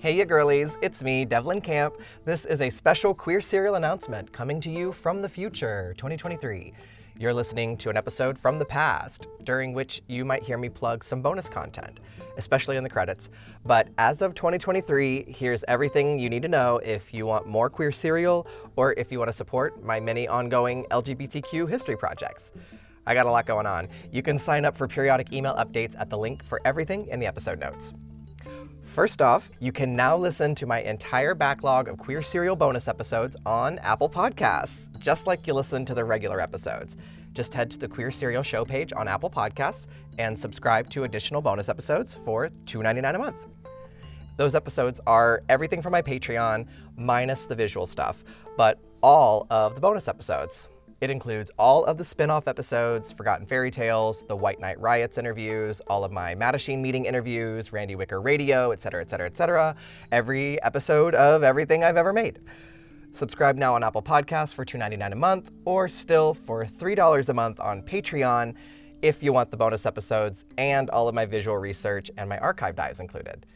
[0.00, 1.94] Hey, you girlies, it's me, Devlyn Camp.
[2.24, 6.72] This is a special Queer Serial announcement coming to you from the future, 2023.
[7.18, 11.02] You're listening to an episode from the past, during which you might hear me plug
[11.02, 11.98] some bonus content,
[12.36, 13.28] especially in the credits.
[13.66, 17.90] But as of 2023, here's everything you need to know if you want more Queer
[17.90, 18.46] Serial
[18.76, 22.52] or if you want to support my many ongoing LGBTQ history projects.
[23.04, 23.88] I got a lot going on.
[24.12, 27.26] You can sign up for periodic email updates at the link for everything in the
[27.26, 27.94] episode notes.
[28.98, 33.36] First off, you can now listen to my entire backlog of Queer Serial bonus episodes
[33.46, 36.96] on Apple Podcasts, just like you listen to the regular episodes.
[37.32, 39.86] Just head to the Queer Serial show page on Apple Podcasts
[40.18, 43.36] and subscribe to additional bonus episodes for $2.99 a month.
[44.36, 48.24] Those episodes are everything from my Patreon, minus the visual stuff,
[48.56, 50.68] but all of the bonus episodes.
[51.00, 55.16] It includes all of the spin off episodes, Forgotten Fairy Tales, the White Night Riots
[55.16, 59.76] interviews, all of my Mattachine meeting interviews, Randy Wicker Radio, etc., etc., etc.
[60.10, 62.40] Every episode of everything I've ever made.
[63.12, 67.60] Subscribe now on Apple Podcasts for $2.99 a month, or still for $3 a month
[67.60, 68.54] on Patreon
[69.00, 72.74] if you want the bonus episodes and all of my visual research and my archive
[72.74, 73.46] dives included,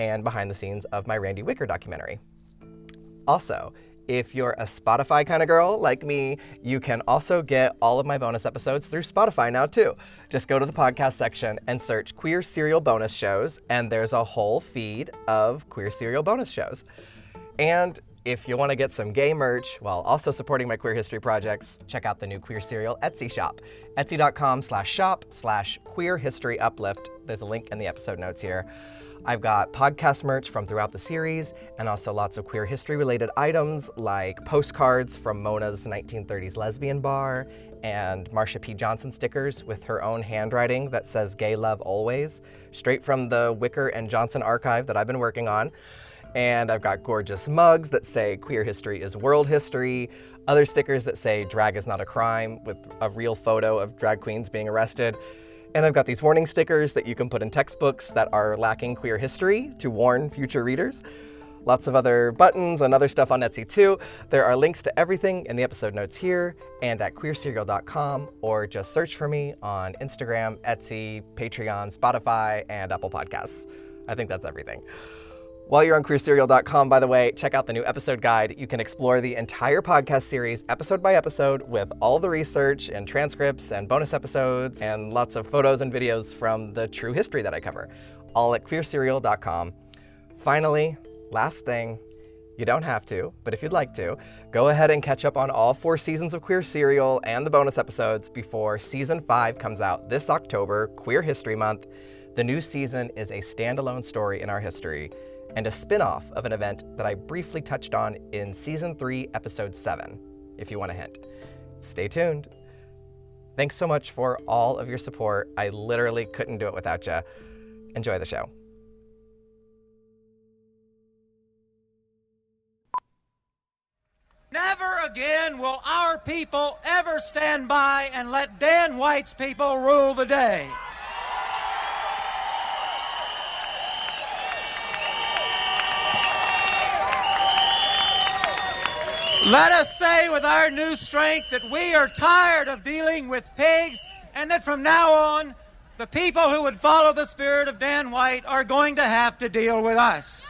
[0.00, 2.18] and behind the scenes of my Randy Wicker documentary.
[3.28, 3.72] Also,
[4.08, 8.06] if you're a Spotify kind of girl like me, you can also get all of
[8.06, 9.94] my bonus episodes through Spotify now, too.
[10.30, 14.24] Just go to the podcast section and search Queer Serial Bonus Shows, and there's a
[14.24, 16.84] whole feed of Queer Serial bonus shows.
[17.58, 21.20] And if you want to get some gay merch while also supporting my queer history
[21.20, 23.60] projects, check out the new Queer Serial Etsy shop.
[23.96, 27.10] Etsy.com slash shop slash queer history uplift.
[27.26, 28.66] There's a link in the episode notes here.
[29.28, 33.28] I've got podcast merch from throughout the series and also lots of queer history related
[33.36, 37.46] items like postcards from Mona's 1930s lesbian bar
[37.82, 38.72] and Marsha P.
[38.72, 42.40] Johnson stickers with her own handwriting that says gay love always,
[42.72, 45.72] straight from the Wicker and Johnson archive that I've been working on.
[46.34, 50.08] And I've got gorgeous mugs that say queer history is world history,
[50.46, 54.22] other stickers that say drag is not a crime with a real photo of drag
[54.22, 55.16] queens being arrested.
[55.78, 58.96] And I've got these warning stickers that you can put in textbooks that are lacking
[58.96, 61.04] queer history to warn future readers.
[61.66, 63.96] Lots of other buttons and other stuff on Etsy too.
[64.28, 68.92] There are links to everything in the episode notes here and at queerserial.com, or just
[68.92, 73.68] search for me on Instagram, Etsy, Patreon, Spotify, and Apple Podcasts.
[74.08, 74.82] I think that's everything.
[75.68, 78.54] While you're on queerserial.com, by the way, check out the new episode guide.
[78.56, 83.06] You can explore the entire podcast series episode by episode with all the research and
[83.06, 87.52] transcripts and bonus episodes and lots of photos and videos from the true history that
[87.52, 87.90] I cover,
[88.34, 89.74] all at queerserial.com.
[90.38, 90.96] Finally,
[91.30, 91.98] last thing,
[92.56, 94.16] you don't have to, but if you'd like to,
[94.50, 97.76] go ahead and catch up on all four seasons of Queer Serial and the bonus
[97.76, 101.88] episodes before season five comes out this October, Queer History Month.
[102.36, 105.10] The new season is a standalone story in our history
[105.56, 109.28] and a spin off of an event that I briefly touched on in Season 3,
[109.34, 110.18] Episode 7,
[110.58, 111.18] if you want a hint.
[111.80, 112.48] Stay tuned.
[113.56, 115.48] Thanks so much for all of your support.
[115.56, 117.20] I literally couldn't do it without you.
[117.96, 118.48] Enjoy the show.
[124.50, 130.24] Never again will our people ever stand by and let Dan White's people rule the
[130.24, 130.66] day.
[139.46, 144.04] Let us say with our new strength that we are tired of dealing with pigs
[144.34, 145.54] and that from now on,
[145.96, 149.48] the people who would follow the spirit of Dan White are going to have to
[149.48, 150.44] deal with us.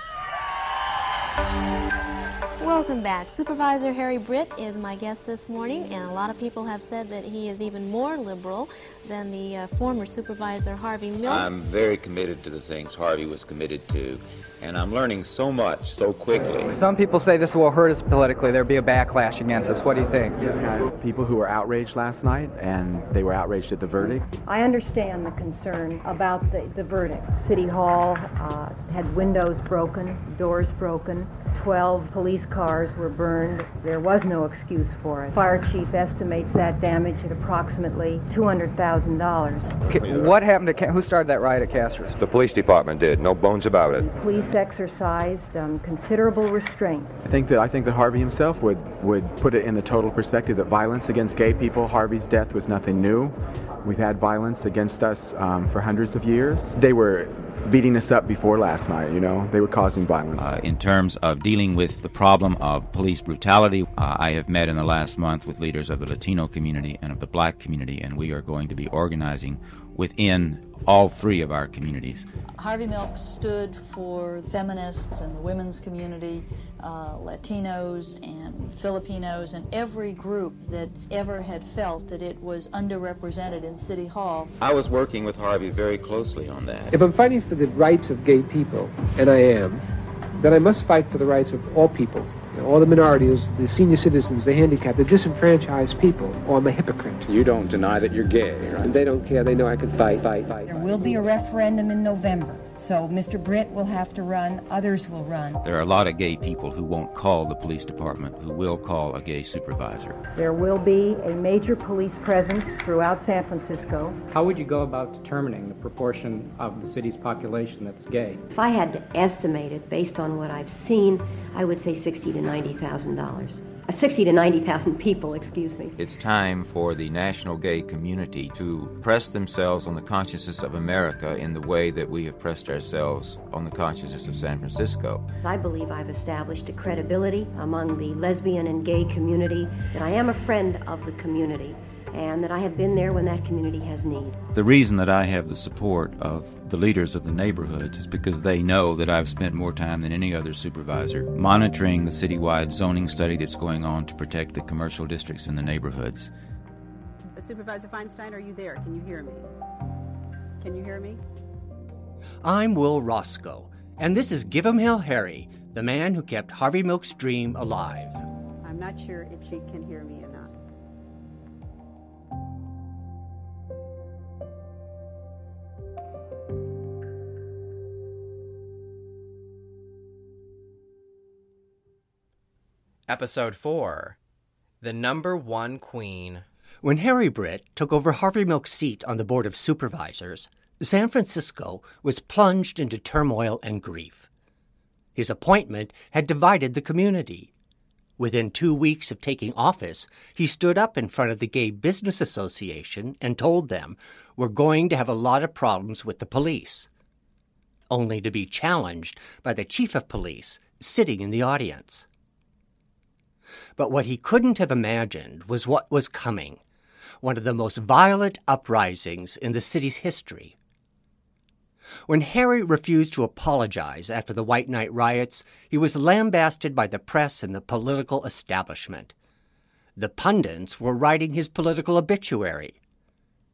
[2.63, 3.29] Welcome back.
[3.29, 7.09] Supervisor Harry Britt is my guest this morning, and a lot of people have said
[7.11, 8.69] that he is even more liberal
[9.07, 11.35] than the uh, former supervisor Harvey Milk.
[11.35, 14.19] I'm very committed to the things Harvey was committed to
[14.63, 16.69] and I'm learning so much so quickly.
[16.71, 18.51] Some people say this will hurt us politically.
[18.51, 19.83] There'll be a backlash against us.
[19.83, 20.35] What do you think?
[21.03, 24.41] People who were outraged last night, and they were outraged at the verdict.
[24.47, 27.37] I understand the concern about the, the verdict.
[27.37, 31.27] City Hall uh, had windows broken, doors broken,
[31.57, 33.65] 12 police cars were burned.
[33.83, 35.33] There was no excuse for it.
[35.35, 40.27] Fire chief estimates that damage at approximately $200,000.
[40.27, 42.15] What happened to who started that riot at Castro's?
[42.17, 43.21] The police department did.
[43.21, 44.05] No bones about it.
[44.19, 47.07] Police police exercised um, considerable restraint.
[47.25, 50.11] I think that I think that Harvey himself would would put it in the total
[50.11, 53.31] perspective that violence against gay people, Harvey's death was nothing new.
[53.85, 56.75] We've had violence against us um, for hundreds of years.
[56.79, 57.29] They were
[57.71, 59.49] beating us up before last night, you know.
[59.53, 60.41] They were causing violence.
[60.41, 64.69] Uh, in terms of dealing with the problem of police brutality, uh, I have met
[64.69, 68.01] in the last month with leaders of the Latino community and of the black community,
[68.01, 69.61] and we are going to be organizing
[69.97, 72.27] within all three of our communities.
[72.59, 76.45] Harvey Milk stood for feminists and the women's community,
[76.81, 83.65] uh, Latinos and Filipinos, and every group that ever had felt that it was underrepresented
[83.65, 84.49] in City Hall.
[84.61, 86.93] I was working with Harvey very closely on that.
[86.93, 89.81] If I'm fighting for the rights of gay people, and I am,
[90.43, 92.27] then I must fight for the rights of all people
[92.61, 97.15] all the minorities, the senior citizens, the handicapped, the disenfranchised people, or I'm a hypocrite.
[97.29, 98.85] You don't deny that you're gay, right?
[98.85, 99.45] And they don't care.
[99.45, 100.67] They know I can fight, fight, fight.
[100.67, 102.55] There will be a referendum in November.
[102.79, 103.43] So Mr.
[103.43, 105.59] Britt will have to run, others will run.
[105.65, 108.79] There are a lot of gay people who won't call the police department, who will
[108.79, 110.15] call a gay supervisor.
[110.37, 114.15] There will be a major police presence throughout San Francisco.
[114.33, 118.39] How would you go about determining the proportion of the city's population that's gay?
[118.49, 121.21] If I had to estimate it based on what I've seen,
[121.55, 123.61] I would say sixty to ninety thousand dollars.
[123.91, 125.91] 60 to 90,000 people, excuse me.
[125.97, 131.37] It's time for the national gay community to press themselves on the consciousness of America
[131.37, 135.27] in the way that we have pressed ourselves on the consciousness of San Francisco.
[135.45, 140.29] I believe I've established a credibility among the lesbian and gay community that I am
[140.29, 141.75] a friend of the community
[142.15, 144.33] and that I have been there when that community has need.
[144.55, 148.43] The reason that I have the support of the leaders of the neighborhoods is because
[148.43, 153.09] they know that I've spent more time than any other supervisor monitoring the citywide zoning
[153.09, 156.31] study that's going on to protect the commercial districts in the neighborhoods.
[157.39, 158.75] Supervisor Feinstein, are you there?
[158.75, 159.33] Can you hear me?
[160.63, 161.17] Can you hear me?
[162.45, 166.83] I'm Will Roscoe, and this is Give 'em Hell Harry, the man who kept Harvey
[166.83, 168.09] Milk's dream alive.
[168.67, 170.25] I'm not sure if she can hear me
[183.09, 184.19] Episode 4
[184.83, 186.43] The Number One Queen.
[186.83, 190.47] When Harry Britt took over Harvey Milk's seat on the Board of Supervisors,
[190.83, 194.29] San Francisco was plunged into turmoil and grief.
[195.15, 197.55] His appointment had divided the community.
[198.19, 202.21] Within two weeks of taking office, he stood up in front of the Gay Business
[202.21, 203.97] Association and told them,
[204.37, 206.91] We're going to have a lot of problems with the police.
[207.91, 212.07] Only to be challenged by the chief of police sitting in the audience.
[213.77, 216.61] But what he couldn't have imagined was what was coming
[217.21, 220.57] one of the most violent uprisings in the city's history.
[222.07, 226.99] When Harry refused to apologize after the White Night riots, he was lambasted by the
[226.99, 229.15] press and the political establishment.
[229.97, 232.81] The pundits were writing his political obituary.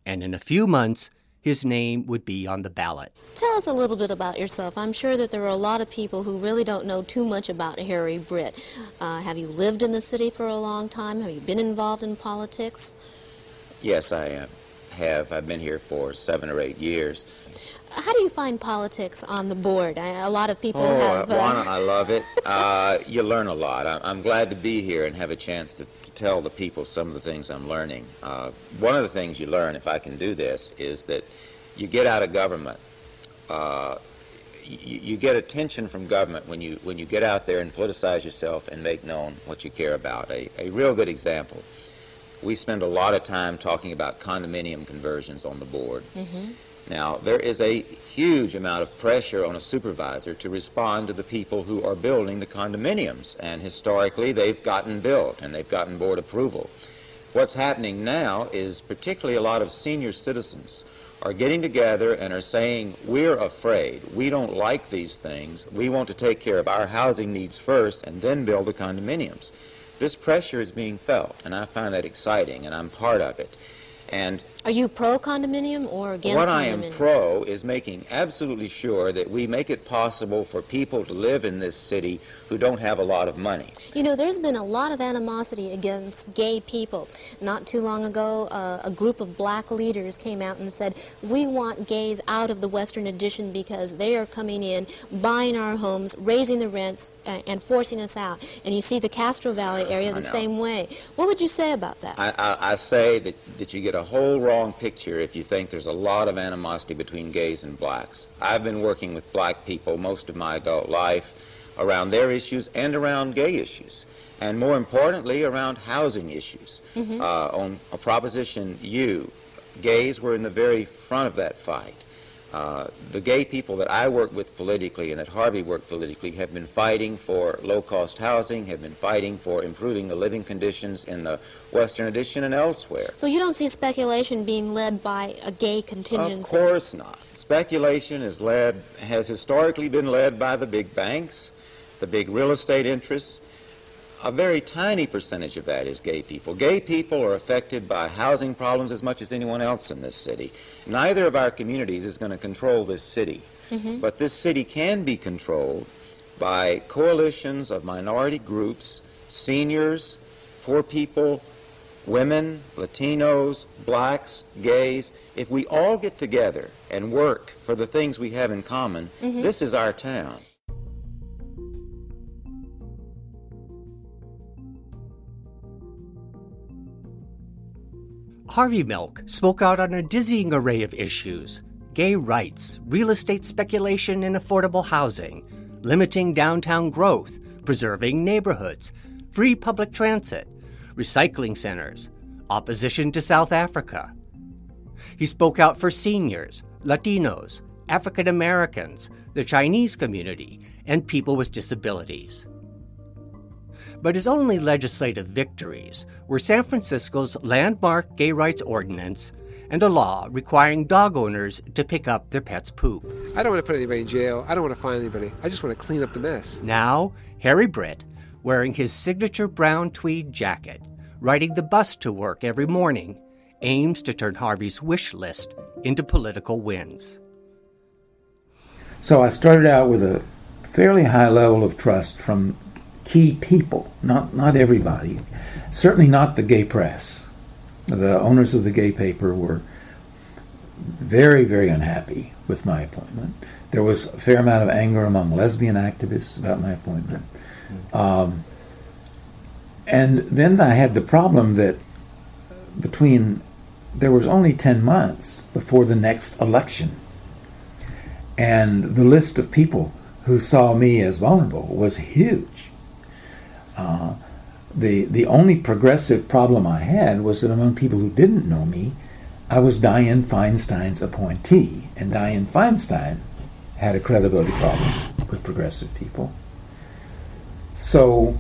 [0.05, 1.11] And in a few months,
[1.45, 3.13] his name would be on the ballot.
[3.35, 4.79] Tell us a little bit about yourself.
[4.79, 7.51] I'm sure that there are a lot of people who really don't know too much
[7.51, 8.79] about Harry Britt.
[8.99, 11.21] Uh, have you lived in the city for a long time?
[11.21, 12.95] Have you been involved in politics?
[13.83, 14.49] Yes, I am.
[14.93, 15.33] Have.
[15.33, 17.27] I've been here for seven or eight years.
[17.91, 19.99] How do you find politics on the board?
[19.99, 21.31] I, a lot of people oh, have.
[21.31, 21.35] Uh...
[21.35, 22.23] Juana, I love it.
[22.47, 23.87] Uh, you learn a lot.
[23.87, 26.85] I, am glad to be here and have a chance to, to, tell the people
[26.85, 28.05] some of the things I'm learning.
[28.23, 31.25] Uh, one of the things you learn, if I can do this, is that
[31.77, 32.79] you get out of government.
[33.49, 33.99] Uh,
[34.65, 38.25] you, you, get attention from government when you when you get out there and politicize
[38.25, 40.31] yourself and make known what you care about.
[40.31, 41.63] A, a real good example.
[42.43, 46.03] We spend a lot of time talking about condominium conversions on the board.
[46.15, 46.53] Mm-hmm.
[46.91, 47.85] Now, there is a
[48.15, 52.39] huge amount of pressure on a supervisor to respond to the people who are building
[52.39, 53.37] the condominiums.
[53.41, 56.71] And historically, they've gotten built and they've gotten board approval.
[57.33, 60.85] What's happening now is particularly a lot of senior citizens
[61.23, 66.07] are getting together and are saying, we're afraid, we don't like these things, we want
[66.09, 69.51] to take care of our housing needs first and then build the condominiums.
[69.99, 73.57] This pressure is being felt, and I find that exciting, and I'm part of it.
[74.13, 76.79] And are you pro condominium or against what condominium?
[76.79, 81.05] What I am pro is making absolutely sure that we make it possible for people
[81.05, 82.19] to live in this city
[82.49, 83.67] who don't have a lot of money.
[83.95, 87.09] You know, there's been a lot of animosity against gay people.
[87.43, 91.47] Not too long ago, uh, a group of black leaders came out and said, we
[91.47, 94.87] want gays out of the Western Addition because they are coming in,
[95.21, 98.39] buying our homes, raising the rents, uh, and forcing us out.
[98.65, 100.89] And you see the Castro Valley area the same way.
[101.17, 102.19] What would you say about that?
[102.19, 105.71] I, I, I say that, that you get a whole wrong picture if you think
[105.71, 108.29] there's a lot of animosity between gays and blacks.
[108.41, 112.95] I've been working with black people most of my adult life around their issues and
[112.95, 114.07] around gay issues,
[114.41, 116.83] and more importantly, around housing issues.
[116.95, 117.21] Mm-hmm.
[117.21, 119.31] Uh, on a Proposition U,
[119.83, 122.04] gays were in the very front of that fight.
[122.55, 126.55] Uh, the gay people that I work with politically and that Harvey worked politically have
[126.55, 131.41] been fighting for low-cost housing, have been fighting for improving the living conditions in the
[131.73, 133.09] Western Addition and elsewhere.
[133.13, 136.57] So you don't see speculation being led by a gay contingency?
[136.57, 137.21] Of course not.
[137.35, 141.51] Speculation is led, has historically been led by the big banks,
[141.99, 143.41] the big real estate interests,
[144.25, 146.55] a very tiny percentage of that is gay people.
[146.55, 150.51] Gay people are affected by housing problems as much as anyone else in this city.
[150.87, 153.43] Neither of our communities is going to control this city.
[153.71, 153.99] Mm-hmm.
[153.99, 155.87] But this city can be controlled
[156.39, 160.17] by coalitions of minority groups, seniors,
[160.65, 161.43] poor people,
[162.07, 165.13] women, Latinos, blacks, gays.
[165.37, 169.43] If we all get together and work for the things we have in common, mm-hmm.
[169.43, 170.37] this is our town.
[178.55, 181.61] Harvey Milk spoke out on a dizzying array of issues
[181.93, 185.45] gay rights, real estate speculation and affordable housing,
[185.83, 188.93] limiting downtown growth, preserving neighborhoods,
[189.33, 190.47] free public transit,
[190.95, 192.11] recycling centers,
[192.49, 194.15] opposition to South Africa.
[195.17, 202.47] He spoke out for seniors, Latinos, African Americans, the Chinese community, and people with disabilities.
[204.05, 209.33] But his only legislative victories were San Francisco's landmark gay rights ordinance
[209.71, 213.03] and a law requiring dog owners to pick up their pet's poop.
[213.35, 214.45] I don't want to put anybody in jail.
[214.47, 215.33] I don't want to find anybody.
[215.43, 216.61] I just want to clean up the mess.
[216.61, 218.05] Now, Harry Britt,
[218.43, 220.83] wearing his signature brown tweed jacket,
[221.21, 223.19] riding the bus to work every morning,
[223.63, 227.19] aims to turn Harvey's wish list into political wins.
[229.01, 230.23] So I started out with a
[230.63, 232.59] fairly high level of trust from
[233.05, 235.21] key people, not, not everybody,
[235.71, 237.29] certainly not the gay press.
[237.87, 239.63] The owners of the gay paper were
[240.79, 243.35] very, very unhappy with my appointment.
[243.71, 247.25] There was a fair amount of anger among lesbian activists about my appointment.
[247.93, 248.45] Um,
[249.87, 251.77] and then I had the problem that
[252.79, 253.43] between
[253.95, 256.97] there was only 10 months before the next election.
[258.37, 259.93] And the list of people
[260.25, 262.71] who saw me as vulnerable was huge.
[263.77, 264.15] Uh,
[264.75, 268.93] the the only progressive problem I had was that among people who didn't know me,
[269.49, 273.19] I was Dianne Feinstein's appointee, and Dianne Feinstein
[273.77, 274.91] had a credibility problem
[275.29, 276.33] with progressive people.
[277.75, 278.39] So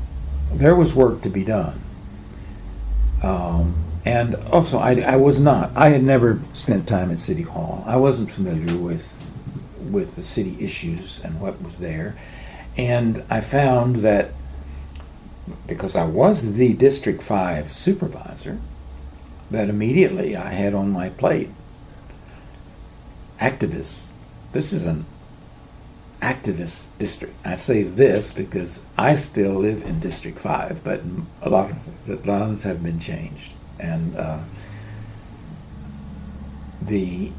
[0.52, 1.80] there was work to be done.
[3.22, 5.70] Um, and also, I, I was not.
[5.74, 7.82] I had never spent time at City Hall.
[7.86, 9.20] I wasn't familiar with
[9.90, 12.16] with the city issues and what was there,
[12.76, 14.32] and I found that
[15.66, 18.58] because I was the District 5 supervisor,
[19.50, 21.50] that immediately I had on my plate
[23.38, 24.12] activists.
[24.52, 25.04] This is an
[26.20, 27.34] activist district.
[27.44, 31.02] I say this because I still live in District 5, but
[31.42, 31.70] a lot
[32.08, 33.52] of laws have been changed.
[33.78, 34.40] And uh,
[36.80, 37.32] the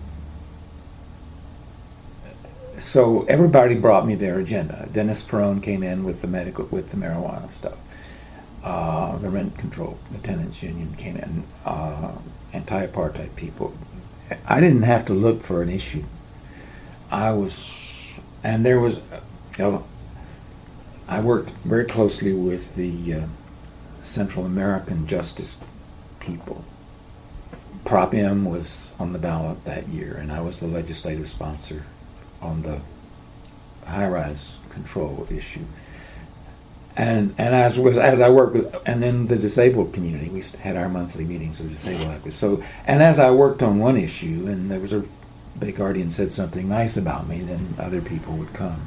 [2.78, 4.90] so everybody brought me their agenda.
[4.92, 7.78] Dennis Peron came in with the medical with the marijuana stuff
[8.66, 12.12] uh, the rent control, the tenants union came in, uh,
[12.52, 13.76] anti-apartheid people.
[14.48, 16.04] I didn't have to look for an issue.
[17.12, 18.98] I was, and there was,
[19.60, 19.86] you know,
[21.08, 23.28] I worked very closely with the uh,
[24.02, 25.58] Central American Justice
[26.20, 26.66] people.
[27.86, 31.86] Prop M was on the ballot that year, and I was the legislative sponsor
[32.42, 32.82] on the
[33.86, 35.66] high-rise control issue
[36.98, 40.78] and and as was as I worked with, and then the disabled community, we had
[40.78, 42.34] our monthly meetings of disabled activists.
[42.34, 45.04] So, and as I worked on one issue, and there was a
[45.60, 48.86] Bay Guardian said something nice about me, then other people would come.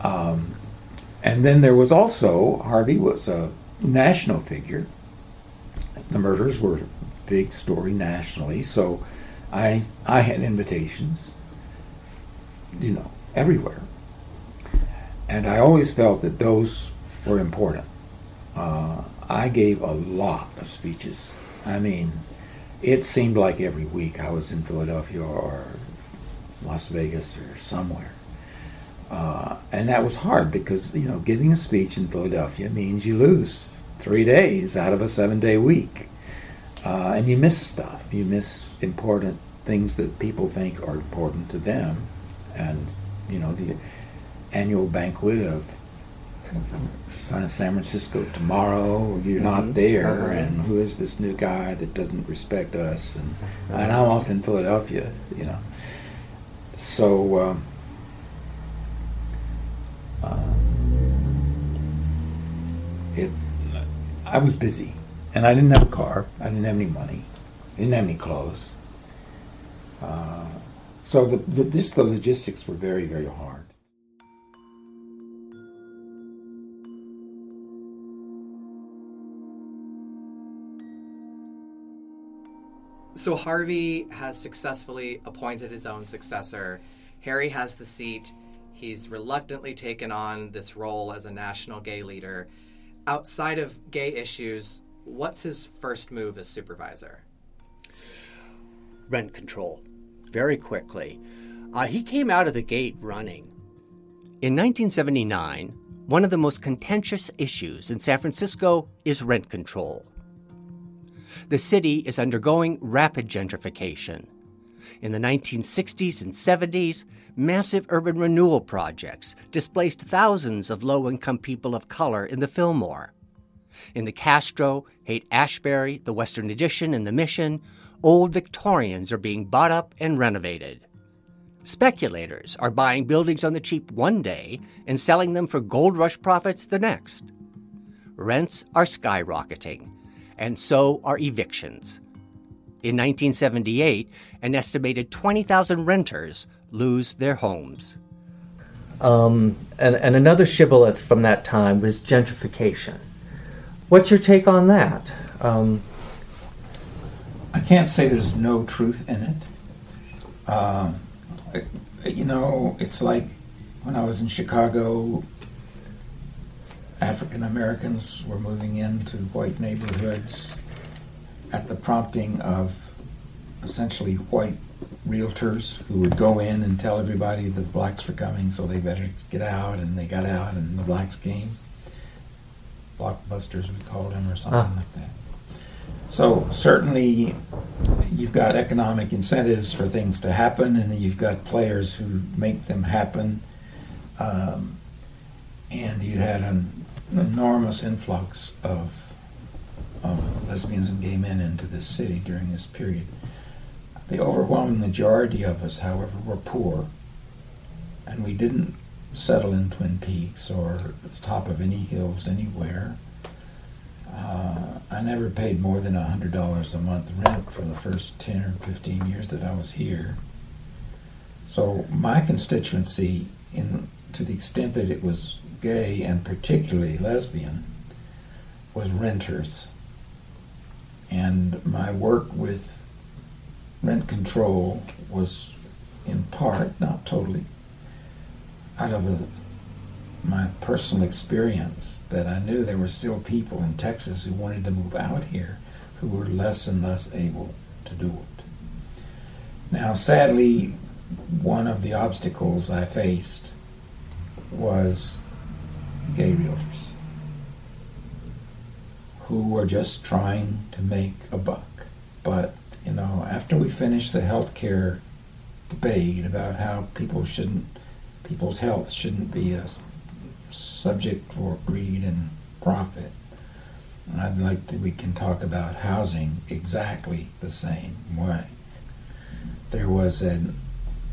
[0.00, 0.54] Um,
[1.22, 3.50] and then there was also Harvey was a
[3.82, 4.86] national figure.
[6.10, 6.84] The murders were a
[7.26, 9.04] big story nationally, so
[9.52, 11.36] I I had invitations,
[12.80, 13.82] you know, everywhere.
[15.28, 16.90] And I always felt that those
[17.26, 17.84] were important.
[18.56, 21.36] Uh, I gave a lot of speeches.
[21.64, 22.12] I mean,
[22.82, 25.64] it seemed like every week I was in Philadelphia or
[26.64, 28.12] Las Vegas or somewhere.
[29.10, 33.16] Uh, and that was hard because, you know, giving a speech in Philadelphia means you
[33.16, 33.66] lose
[33.98, 36.08] three days out of a seven day week.
[36.84, 38.12] Uh, and you miss stuff.
[38.12, 42.06] You miss important things that people think are important to them.
[42.56, 42.86] And,
[43.28, 43.76] you know, the
[44.52, 45.76] annual banquet of
[47.08, 49.18] San Francisco tomorrow.
[49.24, 49.72] You're not mm-hmm.
[49.72, 50.32] there, uh-huh.
[50.32, 53.16] and who is this new guy that doesn't respect us?
[53.16, 53.36] And
[53.70, 55.58] and I'm off in Philadelphia, you know.
[56.76, 57.62] So um,
[60.22, 60.54] uh,
[63.14, 63.30] it,
[64.24, 64.94] I was busy,
[65.34, 66.26] and I didn't have a car.
[66.40, 67.24] I didn't have any money.
[67.76, 68.70] I didn't have any clothes.
[70.02, 70.46] Uh,
[71.04, 73.59] so the, the this the logistics were very very hard.
[83.20, 86.80] So Harvey has successfully appointed his own successor.
[87.20, 88.32] Harry has the seat.
[88.72, 92.48] He's reluctantly taken on this role as a national gay leader.
[93.06, 97.22] Outside of gay issues, what's his first move as supervisor?
[99.10, 99.82] Rent control.
[100.30, 101.20] Very quickly.
[101.74, 103.42] Uh, he came out of the gate running.
[104.40, 110.09] In 1979, one of the most contentious issues in San Francisco is rent control
[111.50, 114.24] the city is undergoing rapid gentrification.
[115.02, 117.04] In the 1960s and 70s,
[117.34, 123.12] massive urban renewal projects displaced thousands of low income people of color in the Fillmore.
[123.96, 127.60] In the Castro, Haight Ashbury, the Western Addition, and the Mission,
[128.04, 130.86] old Victorians are being bought up and renovated.
[131.64, 136.20] Speculators are buying buildings on the cheap one day and selling them for gold rush
[136.22, 137.24] profits the next.
[138.16, 139.99] Rents are skyrocketing
[140.40, 142.00] and so are evictions.
[142.82, 147.98] In 1978, an estimated 20,000 renters lose their homes.
[149.02, 152.96] Um, and, and another shibboleth from that time was gentrification.
[153.90, 155.12] What's your take on that?
[155.40, 155.82] Um,
[157.52, 159.46] I can't say there's no truth in it.
[160.46, 160.92] Uh,
[162.04, 163.24] you know, it's like
[163.82, 165.22] when I was in Chicago
[167.00, 170.56] African Americans were moving into white neighborhoods
[171.52, 172.72] at the prompting of
[173.62, 174.56] essentially white
[175.08, 178.78] realtors who would go in and tell everybody that the blacks were coming, so they
[178.78, 181.56] better get out, and they got out, and the blacks came.
[182.98, 184.76] Blockbusters, we called them, or something huh.
[184.76, 185.10] like that.
[186.08, 187.34] So certainly,
[188.12, 192.82] you've got economic incentives for things to happen, and you've got players who make them
[192.82, 193.42] happen.
[194.18, 194.76] Um,
[195.70, 196.79] and you had an
[197.12, 199.12] enormous influx of,
[200.02, 203.06] of lesbians and gay men into this city during this period.
[204.08, 206.86] The overwhelming majority of us, however, were poor,
[208.06, 208.74] and we didn't
[209.12, 212.96] settle in Twin Peaks or the top of any hills anywhere.
[214.12, 218.52] Uh, I never paid more than $100 a month rent for the first 10 or
[218.66, 220.16] 15 years that I was here.
[221.46, 227.64] So my constituency, in to the extent that it was gay and particularly lesbian
[228.74, 229.68] was renters.
[231.10, 232.76] And my work with
[233.82, 235.52] rent control was
[236.06, 237.44] in part, not totally,
[238.78, 244.24] out of a, my personal experience that I knew there were still people in Texas
[244.24, 245.58] who wanted to move out here
[246.00, 248.44] who were less and less able to do it.
[249.70, 250.74] Now, sadly,
[251.42, 253.52] one of the obstacles I faced
[254.50, 255.18] was
[256.14, 256.88] gay realtors
[259.22, 261.86] who were just trying to make a buck.
[262.24, 265.00] But, you know, after we finished the health care
[265.68, 267.66] debate about how people shouldn't,
[268.24, 269.66] people's health shouldn't be a
[270.50, 273.12] subject for greed and profit,
[274.18, 278.46] I'd like to, we can talk about housing exactly the same way.
[279.70, 280.56] There was an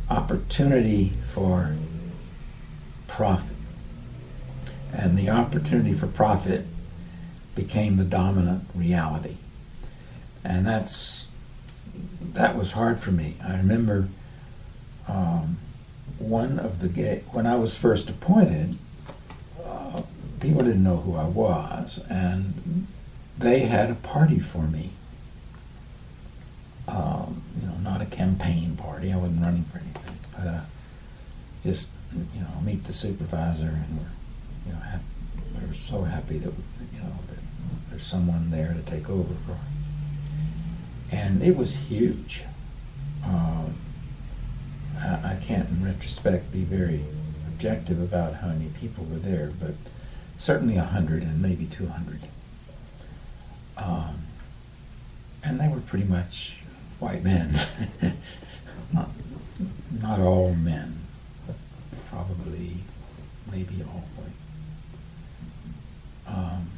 [0.10, 1.76] opportunity for
[3.08, 3.57] profit
[4.98, 6.66] and the opportunity for profit
[7.56, 9.38] became the dominant reality.
[10.44, 11.28] And that's
[12.34, 13.36] that was hard for me.
[13.44, 14.10] I remember
[15.08, 15.58] um,
[16.18, 18.78] one of the gay when I was first appointed,
[19.64, 20.02] uh,
[20.40, 22.88] people didn't know who I was, and
[23.38, 24.92] they had a party for me.
[26.88, 29.12] Um, you know, not a campaign party.
[29.12, 30.62] I wasn't running for anything, but uh,
[31.64, 34.17] just you know, meet the supervisor and we're
[34.68, 34.80] you know,
[35.66, 36.54] we're so happy that
[36.94, 37.40] you know that
[37.90, 39.36] there's someone there to take over.
[41.12, 42.44] And it was huge.
[43.26, 43.76] Um,
[45.00, 47.04] I, I can't, in retrospect, be very
[47.48, 49.76] objective about how many people were there, but
[50.38, 52.22] certainly a hundred and maybe two hundred.
[53.78, 54.24] Um,
[55.44, 56.58] and they were pretty much
[57.00, 57.60] white men.
[58.94, 59.10] not,
[60.02, 61.00] not all men,
[61.46, 61.56] but
[62.10, 62.78] probably
[63.52, 64.04] maybe all.
[66.28, 66.70] Um,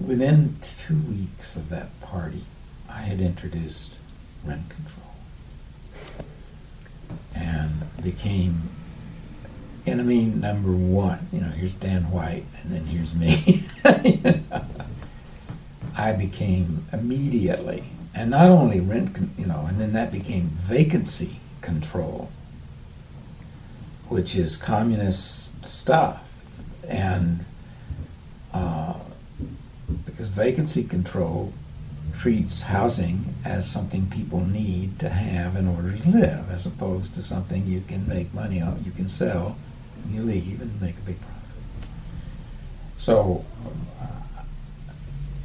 [0.00, 2.44] within two weeks of that party,
[2.88, 3.98] I had introduced
[4.44, 5.14] rent control.
[7.34, 8.68] And became
[9.86, 11.28] enemy number one.
[11.32, 13.64] You know, here's Dan White, and then here's me.
[14.04, 14.64] you know,
[15.96, 22.30] I became immediately, and not only rent, you know, and then that became vacancy control,
[24.08, 26.33] which is communist stuff,
[26.88, 27.44] and
[28.52, 28.98] uh,
[30.04, 31.52] because vacancy control
[32.12, 37.22] treats housing as something people need to have in order to live, as opposed to
[37.22, 39.56] something you can make money on, you can sell,
[40.02, 41.88] and you leave and make a big profit.
[42.96, 43.44] So,
[44.00, 44.42] uh,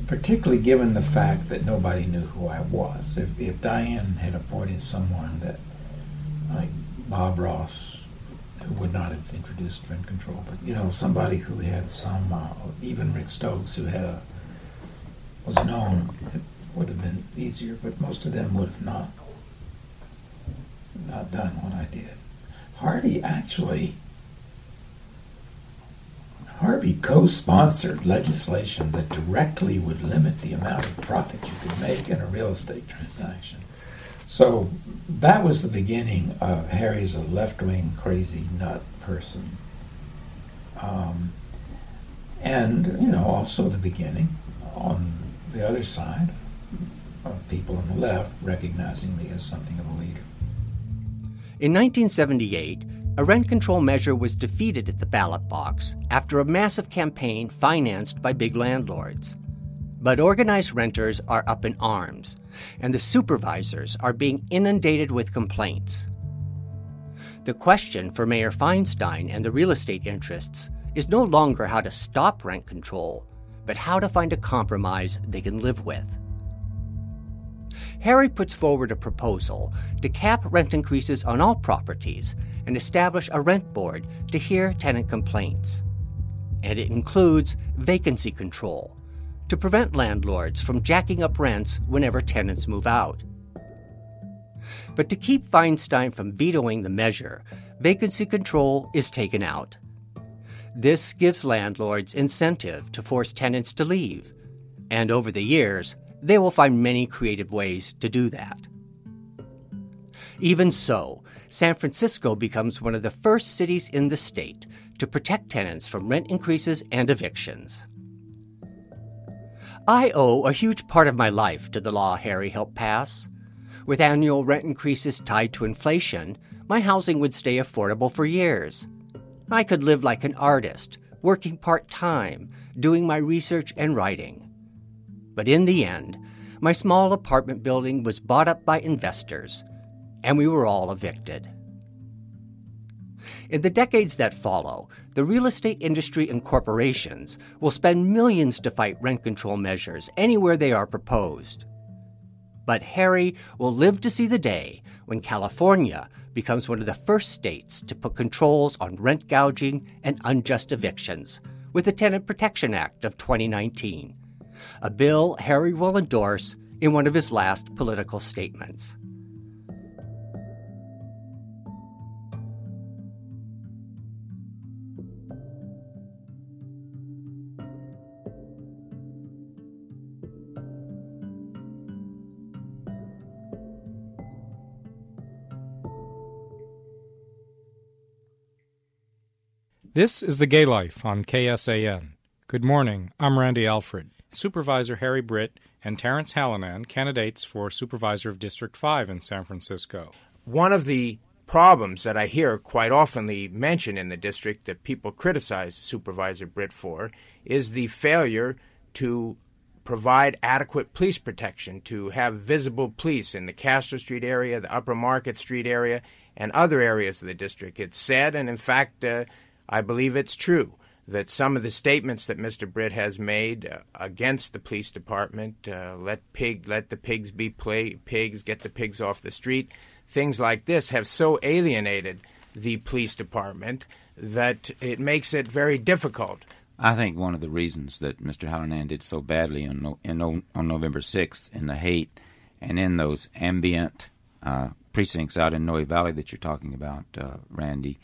[0.07, 4.83] particularly given the fact that nobody knew who I was, if, if Dianne had appointed
[4.83, 5.59] someone that,
[6.53, 6.69] like
[7.09, 7.98] Bob Ross,
[8.69, 12.53] who would not have introduced rent control, but you know, somebody who had some, uh,
[12.83, 14.21] even Rick Stokes, who had a
[15.45, 16.09] was known
[16.75, 19.09] would have been easier, but most of them would have not
[21.07, 22.11] not done what I did.
[22.75, 23.95] Harvey actually
[26.59, 32.19] Harvey co-sponsored legislation that directly would limit the amount of profit you could make in
[32.19, 33.59] a real estate transaction.
[34.29, 34.69] So
[35.09, 39.57] that was the beginning of Harry's a left-wing crazy nut person.
[40.79, 41.33] Um,
[42.39, 44.29] and, you know, also the beginning
[44.75, 45.13] on
[45.51, 46.29] the other side
[47.25, 50.21] of people on the left recognizing me as something of a leader.
[51.59, 52.83] In 1978,
[53.17, 58.21] a rent control measure was defeated at the ballot box after a massive campaign financed
[58.21, 59.35] by big landlords.
[60.01, 62.37] But organized renters are up in arms,
[62.79, 66.07] and the supervisors are being inundated with complaints.
[67.43, 71.91] The question for Mayor Feinstein and the real estate interests is no longer how to
[71.91, 73.25] stop rent control,
[73.65, 76.07] but how to find a compromise they can live with.
[77.99, 82.35] Harry puts forward a proposal to cap rent increases on all properties
[82.65, 85.83] and establish a rent board to hear tenant complaints.
[86.63, 88.98] And it includes vacancy control
[89.49, 93.23] to prevent landlords from jacking up rents whenever tenants move out.
[94.95, 97.43] But to keep Feinstein from vetoing the measure,
[97.79, 99.75] vacancy control is taken out.
[100.75, 104.33] This gives landlords incentive to force tenants to leave,
[104.91, 108.59] and over the years, they will find many creative ways to do that.
[110.39, 114.67] Even so, San Francisco becomes one of the first cities in the state
[114.99, 117.87] to protect tenants from rent increases and evictions.
[119.89, 123.27] I owe a huge part of my life to the law Harry helped pass.
[123.87, 128.85] With annual rent increases tied to inflation, my housing would stay affordable for years.
[129.49, 134.51] I could live like an artist, working part time, doing my research and writing.
[135.33, 136.19] But in the end,
[136.61, 139.63] my small apartment building was bought up by investors,
[140.23, 141.49] and we were all evicted.
[143.49, 148.71] In the decades that follow, the real estate industry and corporations will spend millions to
[148.71, 151.65] fight rent control measures anywhere they are proposed.
[152.65, 157.31] But Harry will live to see the day when California becomes one of the first
[157.31, 161.41] states to put controls on rent gouging and unjust evictions
[161.73, 164.15] with the Tenant Protection Act of 2019,
[164.81, 168.95] a bill Harry will endorse in one of his last political statements.
[189.95, 192.09] This is The Gay Life on KSAN.
[192.47, 193.11] Good morning.
[193.19, 194.11] I'm Randy Alfred.
[194.31, 200.11] Supervisor Harry Britt and Terence Hallinan, candidates for Supervisor of District 5 in San Francisco.
[200.45, 205.11] One of the problems that I hear quite oftenly mentioned in the district that people
[205.11, 207.09] criticize Supervisor Britt for
[207.43, 208.57] is the failure
[208.93, 209.37] to
[209.83, 214.93] provide adequate police protection, to have visible police in the Castro Street area, the Upper
[214.93, 216.03] Market Street area,
[216.37, 217.79] and other areas of the district.
[217.79, 219.25] It's said, and in fact, uh,
[219.69, 220.73] I believe it's true
[221.07, 222.71] that some of the statements that Mr.
[222.71, 227.49] Britt has made uh, against the police department, uh, let pig, let the pigs be
[227.49, 229.71] play, pigs, get the pigs off the street,
[230.07, 232.19] things like this have so alienated
[232.55, 233.85] the police department
[234.17, 236.45] that it makes it very difficult.
[236.77, 238.49] I think one of the reasons that Mr.
[238.49, 242.19] Hallinan did so badly on, in, on November 6th in the Haight
[242.61, 244.07] and in those ambient
[244.43, 247.99] uh, precincts out in Noe Valley that you're talking about, uh, Randy,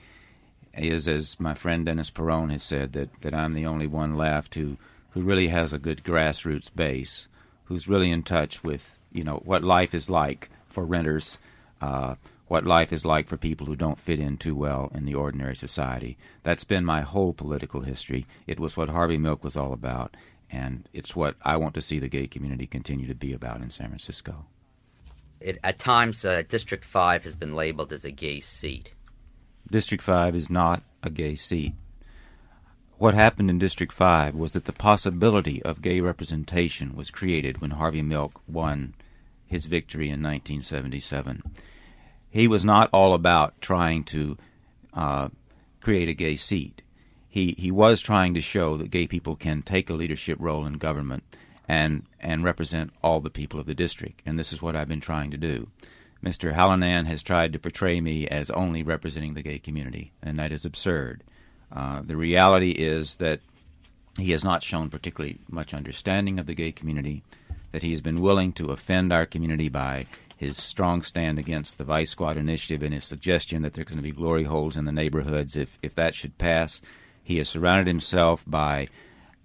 [0.77, 4.55] is, as my friend Dennis Peron has said, that, that I'm the only one left
[4.55, 4.77] who,
[5.11, 7.27] who really has a good grassroots base,
[7.65, 11.39] who's really in touch with you know what life is like for renters,
[11.81, 12.15] uh,
[12.47, 15.55] what life is like for people who don't fit in too well in the ordinary
[15.55, 16.17] society.
[16.43, 18.27] That's been my whole political history.
[18.45, 20.15] It was what Harvey Milk was all about,
[20.51, 23.69] and it's what I want to see the gay community continue to be about in
[23.69, 24.45] San Francisco.
[25.39, 28.91] It, at times, uh, District 5 has been labeled as a gay seat.
[29.69, 31.73] District 5 is not a gay seat.
[32.97, 37.71] What happened in District 5 was that the possibility of gay representation was created when
[37.71, 38.93] Harvey Milk won
[39.45, 41.43] his victory in 1977.
[42.29, 44.37] He was not all about trying to
[44.93, 45.29] uh,
[45.81, 46.81] create a gay seat.
[47.27, 50.73] He, he was trying to show that gay people can take a leadership role in
[50.73, 51.23] government
[51.67, 55.01] and, and represent all the people of the district, and this is what I've been
[55.01, 55.67] trying to do.
[56.23, 56.53] Mr.
[56.53, 60.65] Hallinan has tried to portray me as only representing the gay community, and that is
[60.65, 61.23] absurd.
[61.71, 63.41] Uh, the reality is that
[64.17, 67.23] he has not shown particularly much understanding of the gay community,
[67.71, 70.05] that he has been willing to offend our community by
[70.37, 74.03] his strong stand against the Vice Squad initiative and his suggestion that there's going to
[74.03, 76.81] be glory holes in the neighborhoods if, if that should pass.
[77.23, 78.87] He has surrounded himself by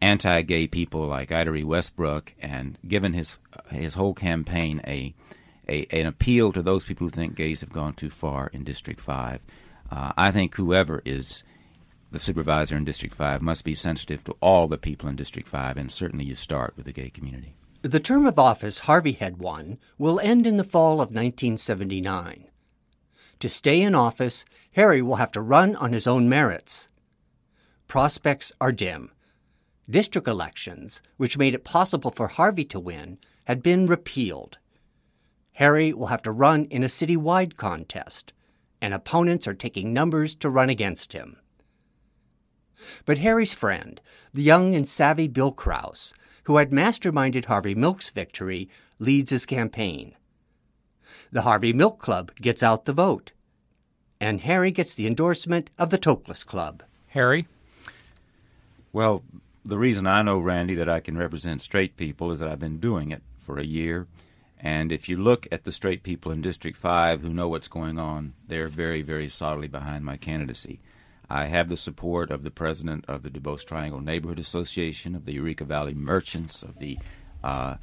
[0.01, 3.39] anti-gay people like Idory Westbrook and given his
[3.71, 5.15] his whole campaign a,
[5.69, 9.01] a an appeal to those people who think gays have gone too far in District
[9.01, 9.41] Five.
[9.91, 11.43] Uh, I think whoever is
[12.13, 15.77] the supervisor in District 5 must be sensitive to all the people in District 5,
[15.77, 17.55] and certainly you start with the gay community.
[17.83, 22.47] The term of office Harvey had won will end in the fall of 1979.
[23.39, 26.89] To stay in office, Harry will have to run on his own merits.
[27.89, 29.13] Prospects are dim.
[29.89, 34.59] District elections, which made it possible for Harvey to win, had been repealed.
[35.61, 38.33] Harry will have to run in a citywide contest,
[38.81, 41.37] and opponents are taking numbers to run against him.
[43.05, 44.01] But Harry's friend,
[44.33, 50.15] the young and savvy Bill Kraus, who had masterminded Harvey Milk's victory, leads his campaign.
[51.31, 53.33] The Harvey Milk Club gets out the vote,
[54.19, 56.83] and Harry gets the endorsement of the Toklas Club.
[57.09, 57.47] Harry?
[58.95, 59.23] Well,
[59.63, 62.81] the reason I know, Randy, that I can represent straight people is that I've been
[62.81, 64.07] doing it for a year.
[64.63, 67.99] And if you look at the straight people in District 5 who know what's going
[67.99, 70.81] on, they're very, very solidly behind my candidacy.
[71.31, 75.33] I have the support of the president of the Duboce Triangle Neighborhood Association, of the
[75.33, 76.99] Eureka Valley Merchants, of the
[77.43, 77.77] uh,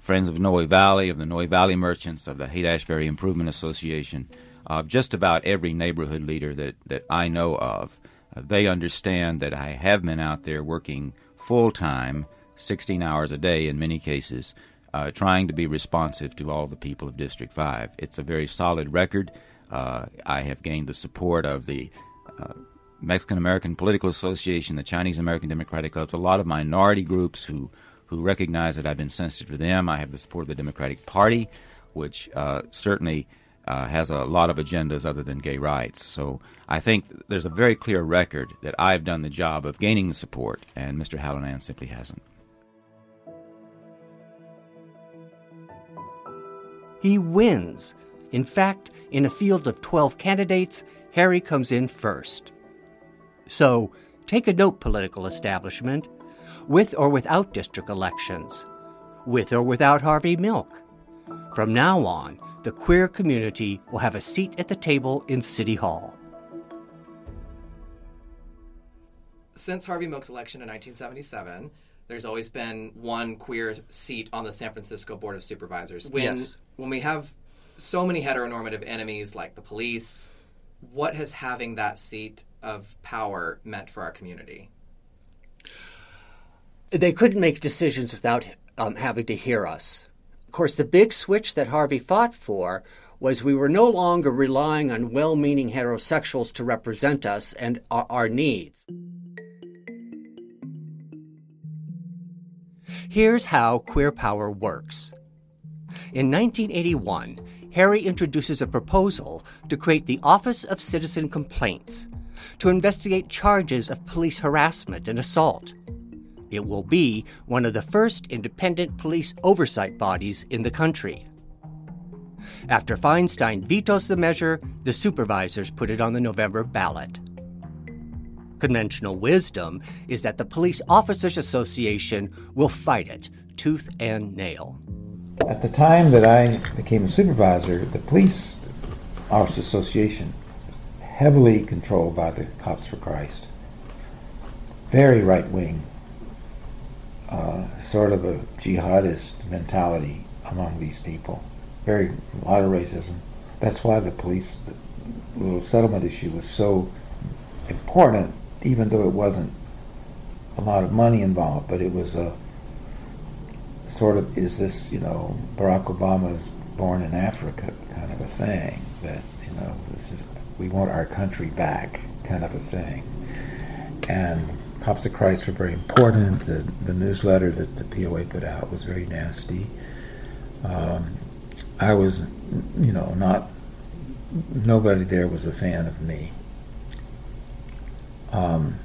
[0.00, 4.28] Friends of Noe Valley, of the Noe Valley Merchants, of the Haight Ashbury Improvement Association,
[4.66, 7.96] of just about every neighborhood leader that, that I know of.
[8.34, 13.38] Uh, they understand that I have been out there working full time, 16 hours a
[13.38, 14.54] day in many cases,
[14.92, 17.90] uh, trying to be responsive to all the people of District 5.
[17.98, 19.30] It's a very solid record.
[19.70, 21.90] Uh, I have gained the support of the
[22.38, 22.54] uh,
[23.00, 27.70] Mexican American Political Association, the Chinese American Democratic Clubs, a lot of minority groups who
[28.06, 29.88] who recognize that I've been sensitive to them.
[29.88, 31.48] I have the support of the Democratic Party,
[31.92, 33.28] which uh, certainly
[33.68, 36.04] uh, has a lot of agendas other than gay rights.
[36.04, 40.08] So I think there's a very clear record that I've done the job of gaining
[40.08, 41.20] the support, and Mr.
[41.20, 42.20] Hallinan simply hasn't.
[47.00, 47.94] He wins.
[48.32, 52.52] In fact, in a field of 12 candidates, Harry comes in first.
[53.46, 53.92] So,
[54.26, 56.08] take a note, political establishment.
[56.68, 58.64] With or without district elections,
[59.26, 60.82] with or without Harvey Milk.
[61.54, 65.74] From now on, the queer community will have a seat at the table in City
[65.74, 66.14] Hall.
[69.54, 71.70] Since Harvey Milk's election in 1977,
[72.10, 76.10] there's always been one queer seat on the San Francisco Board of Supervisors.
[76.10, 76.56] When Yes.
[76.76, 77.32] when we have
[77.76, 80.28] so many heteronormative enemies like the police,
[80.92, 84.70] what has having that seat of power meant for our community?
[86.90, 88.44] They couldn't make decisions without
[88.76, 90.04] um, having to hear us.
[90.48, 92.82] Of course, the big switch that Harvey fought for
[93.20, 98.06] was we were no longer relying on well meaning heterosexuals to represent us and our,
[98.10, 98.84] our needs.
[103.10, 105.10] Here's how queer power works.
[106.12, 107.40] In 1981,
[107.72, 112.06] Harry introduces a proposal to create the Office of Citizen Complaints
[112.60, 115.74] to investigate charges of police harassment and assault.
[116.52, 121.26] It will be one of the first independent police oversight bodies in the country.
[122.68, 127.18] After Feinstein vetoes the measure, the supervisors put it on the November ballot.
[128.60, 134.78] Conventional wisdom is that the Police Officers Association will fight it tooth and nail.
[135.48, 138.54] At the time that I became a supervisor, the Police
[139.30, 140.34] Officers Association
[140.66, 143.48] was heavily controlled by the Cops for Christ.
[144.90, 145.82] Very right wing,
[147.30, 151.42] uh, sort of a jihadist mentality among these people.
[151.84, 153.14] Very a lot of racism,
[153.60, 154.74] That's why the police, the
[155.42, 156.90] little settlement issue was so
[157.68, 159.52] important, even though it wasn't
[160.56, 162.36] a lot of money involved, but it was a
[163.86, 168.80] sort of, is this, you know, Barack Obama's born in Africa kind of a thing
[169.02, 170.26] that, you know, this is,
[170.58, 173.02] we want our country back kind of a thing.
[174.08, 174.48] And
[174.80, 176.40] Cops of Christ were very important.
[176.46, 179.66] The, the newsletter that the POA put out was very nasty.
[180.64, 181.16] Um,
[181.78, 182.20] I was,
[182.78, 183.48] you know, not,
[184.54, 186.32] nobody there was a fan of me.
[188.32, 188.78] Um,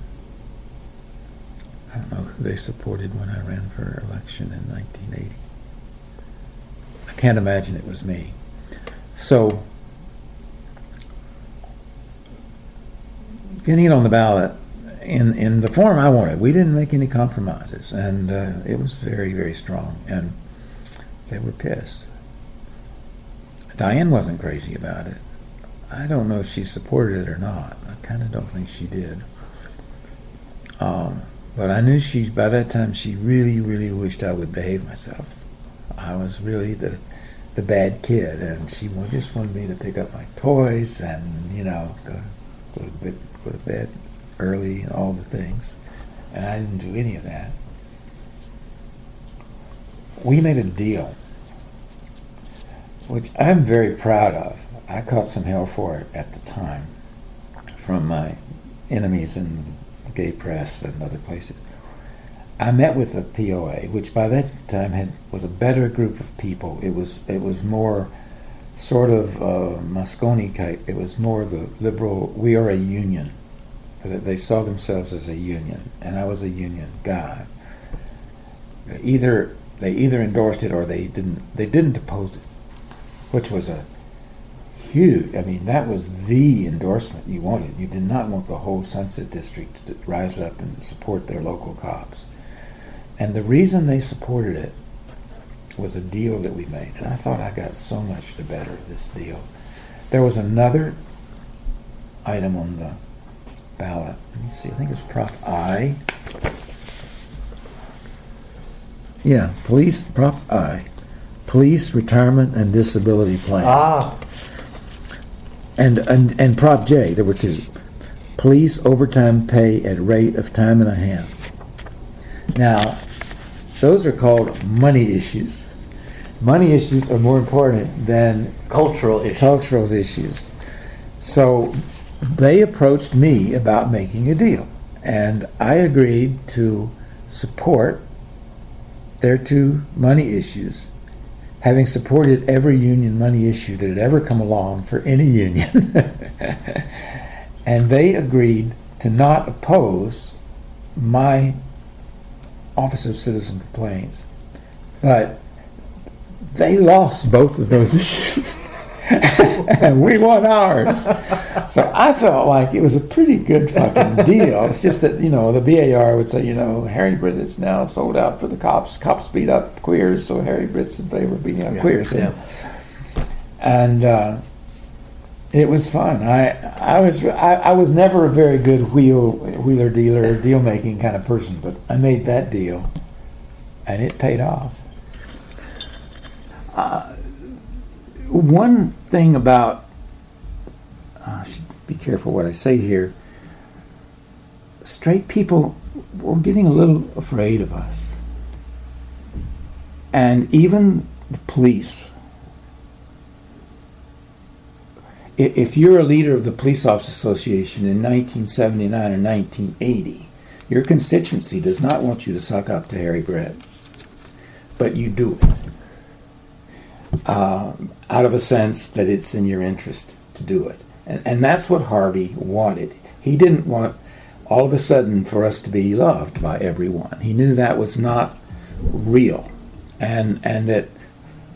[1.93, 5.35] I don't know who they supported when I ran for election in 1980.
[7.07, 8.33] I can't imagine it was me.
[9.15, 9.63] So,
[13.63, 14.51] getting it on the ballot
[15.01, 18.95] in in the form I wanted, we didn't make any compromises, and uh, it was
[18.95, 20.33] very very strong, and
[21.29, 22.07] they were pissed.
[23.77, 25.17] Dianne wasn't crazy about it.
[25.91, 27.77] I don't know if she supported it or not.
[27.87, 29.23] I kind of don't think she did.
[30.79, 31.21] Um,
[31.55, 35.43] but I knew she, by that time, she really, really wished I would behave myself.
[35.97, 36.97] I was really the,
[37.55, 41.63] the bad kid, and she just wanted me to pick up my toys and, you
[41.63, 42.21] know, go,
[42.77, 43.89] go, to, bed, go to bed
[44.39, 45.75] early and all the things.
[46.33, 47.51] And I didn't do any of that.
[50.23, 51.15] We made a deal,
[53.07, 54.65] which I'm very proud of.
[54.89, 56.87] I caught some hell for it at the time
[57.77, 58.37] from my
[58.89, 59.63] enemies in the
[60.15, 61.57] gay press and other places.
[62.59, 66.37] I met with the POA, which by that time had was a better group of
[66.37, 66.79] people.
[66.81, 68.09] It was it was more
[68.73, 70.81] sort of uh, Moscone type.
[70.87, 72.27] It was more the liberal.
[72.35, 73.31] We are a union.
[74.03, 77.47] They saw themselves as a union, and I was a union guy.
[79.01, 81.55] Either they either endorsed it or they didn't.
[81.55, 82.43] They didn't oppose it,
[83.31, 83.83] which was a
[84.95, 85.35] huge.
[85.35, 87.77] I mean, that was the endorsement you wanted.
[87.77, 91.73] You did not want the whole Sunset District to rise up and support their local
[91.73, 92.25] cops.
[93.19, 94.71] And the reason they supported it
[95.77, 96.93] was a deal that we made.
[96.95, 99.43] And I thought I got so much the better of this deal.
[100.11, 100.95] There was another
[102.25, 102.93] item on the
[103.77, 104.15] ballot.
[104.33, 105.95] Let me see, I think it's Prop I.
[109.25, 110.85] Yeah, police, Prop I.
[111.47, 113.65] Police Retirement and Disability Plan.
[113.67, 114.17] Ah.
[115.77, 117.61] And, and, and Prop J, there were two.
[118.37, 121.35] Police overtime pay at rate of time and a half.
[122.57, 122.97] Now,
[123.81, 125.67] those are called money issues.
[126.41, 129.39] Money issues are more important than cultural issues.
[129.39, 130.53] Cultural issues.
[131.19, 131.75] So
[132.21, 134.67] they approached me about making a deal,
[135.03, 136.91] and I agreed to
[137.27, 138.01] support
[139.21, 140.91] their two money issues,
[141.65, 145.91] having supported every union money issue that had ever come along for any union.
[147.65, 150.31] and they agreed to not oppose
[150.95, 151.55] my
[152.77, 154.27] Office of Citizen Complaints.
[155.01, 155.39] But
[156.53, 158.53] they lost both of those issues.
[159.09, 161.03] and we won ours.
[161.69, 164.65] So I felt like it was a pretty good fucking deal.
[164.65, 167.85] It's just that, you know, the BAR would say, you know, Harry Britt is now
[167.85, 168.97] sold out for the cops.
[168.97, 172.13] Cops beat up queers, so Harry Britt's in favor of beating up Yeah, queers.
[172.13, 172.33] yeah.
[173.59, 174.37] And uh,
[175.53, 176.21] it was fun.
[176.23, 180.99] I I was I, I was never a very good wheel wheeler dealer deal making
[180.99, 182.91] kind of person, but I made that deal,
[183.87, 184.79] and it paid off.
[186.75, 187.14] Uh,
[188.41, 189.85] one thing about
[191.25, 191.43] uh,
[191.87, 193.13] be careful what I say here.
[194.83, 195.75] Straight people
[196.19, 198.19] were getting a little afraid of us,
[200.13, 202.13] and even the police.
[205.37, 210.29] If you're a leader of the Police Officers Association in 1979 or 1980,
[210.69, 213.57] your constituency does not want you to suck up to Harry Britt,
[214.77, 215.64] but you do it
[217.25, 217.73] uh,
[218.09, 220.81] out of a sense that it's in your interest to do it.
[221.05, 222.95] And, and that's what Harvey wanted.
[223.21, 223.95] He didn't want
[224.45, 227.19] all of a sudden for us to be loved by everyone.
[227.21, 228.37] He knew that was not
[228.81, 229.51] real,
[229.99, 230.89] and and that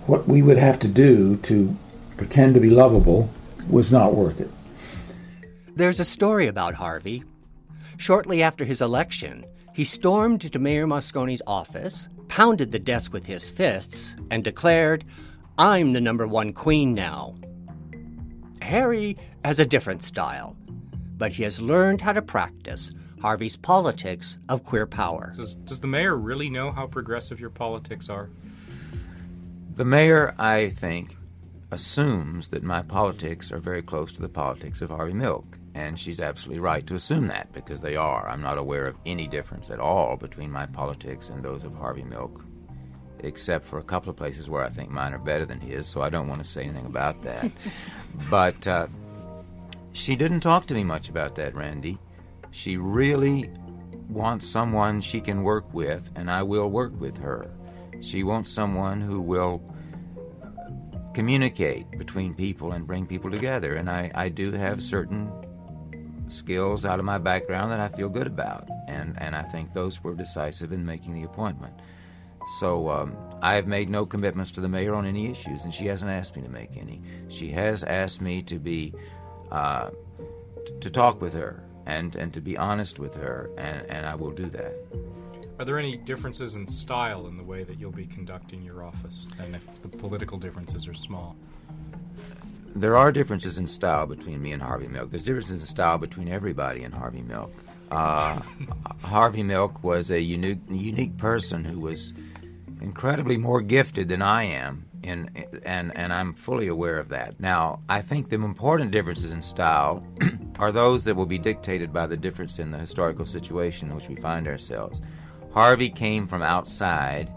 [0.07, 1.75] what we would have to do to
[2.17, 3.29] pretend to be lovable
[3.69, 4.49] was not worth it.
[5.75, 7.23] There's a story about Harvey.
[7.97, 13.49] Shortly after his election, he stormed to Mayor Moscone's office, pounded the desk with his
[13.51, 15.05] fists, and declared,
[15.59, 17.35] I'm the number one queen now.
[18.61, 20.55] Harry has a different style,
[21.17, 25.33] but he has learned how to practice Harvey's politics of queer power.
[25.35, 28.29] Does, does the mayor really know how progressive your politics are?
[29.75, 31.17] The mayor, I think,
[31.71, 35.57] assumes that my politics are very close to the politics of Harvey Milk.
[35.75, 38.29] And she's absolutely right to assume that because they are.
[38.29, 42.03] I'm not aware of any difference at all between my politics and those of Harvey
[42.03, 42.45] Milk,
[43.23, 46.01] except for a couple of places where I think mine are better than his, so
[46.01, 47.51] I don't want to say anything about that.
[48.29, 48.87] but uh,
[49.93, 51.97] she didn't talk to me much about that, Randy.
[52.51, 53.49] She really
[54.09, 57.49] wants someone she can work with, and I will work with her.
[58.01, 59.61] She wants someone who will
[61.13, 63.75] communicate between people and bring people together.
[63.75, 65.31] And I, I do have certain
[66.29, 68.67] skills out of my background that I feel good about.
[68.87, 71.73] And, and I think those were decisive in making the appointment.
[72.57, 75.85] So um, I have made no commitments to the mayor on any issues, and she
[75.85, 77.01] hasn't asked me to make any.
[77.27, 78.93] She has asked me to be
[79.51, 79.91] uh,
[80.65, 84.15] t- to talk with her and, and to be honest with her, and, and I
[84.15, 84.73] will do that.
[85.59, 89.27] Are there any differences in style in the way that you'll be conducting your office,
[89.39, 91.35] and if the political differences are small?
[92.75, 95.09] There are differences in style between me and Harvey Milk.
[95.09, 97.51] There's differences in style between everybody and Harvey Milk.
[97.91, 98.41] Uh,
[99.01, 102.13] Harvey Milk was a unique, unique person who was
[102.81, 105.29] incredibly more gifted than I am, in,
[105.63, 107.39] and, and I'm fully aware of that.
[107.39, 110.05] Now, I think the important differences in style
[110.59, 114.07] are those that will be dictated by the difference in the historical situation in which
[114.07, 115.01] we find ourselves.
[115.51, 117.31] Harvey came from outside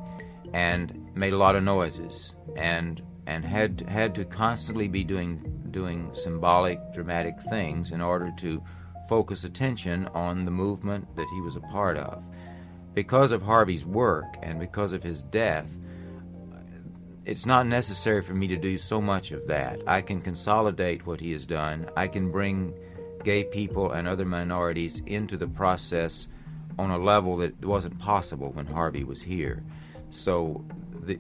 [0.53, 5.41] and made a lot of noises and and had had to constantly be doing
[5.71, 8.63] doing symbolic dramatic things in order to
[9.09, 12.23] focus attention on the movement that he was a part of.
[12.95, 15.67] Because of Harvey's work and because of his death,
[17.25, 19.81] it's not necessary for me to do so much of that.
[19.87, 21.89] I can consolidate what he has done.
[21.97, 22.75] I can bring
[23.25, 26.27] gay people and other minorities into the process
[26.79, 29.63] on a level that wasn't possible when Harvey was here.
[30.11, 30.65] So
[31.03, 31.19] the,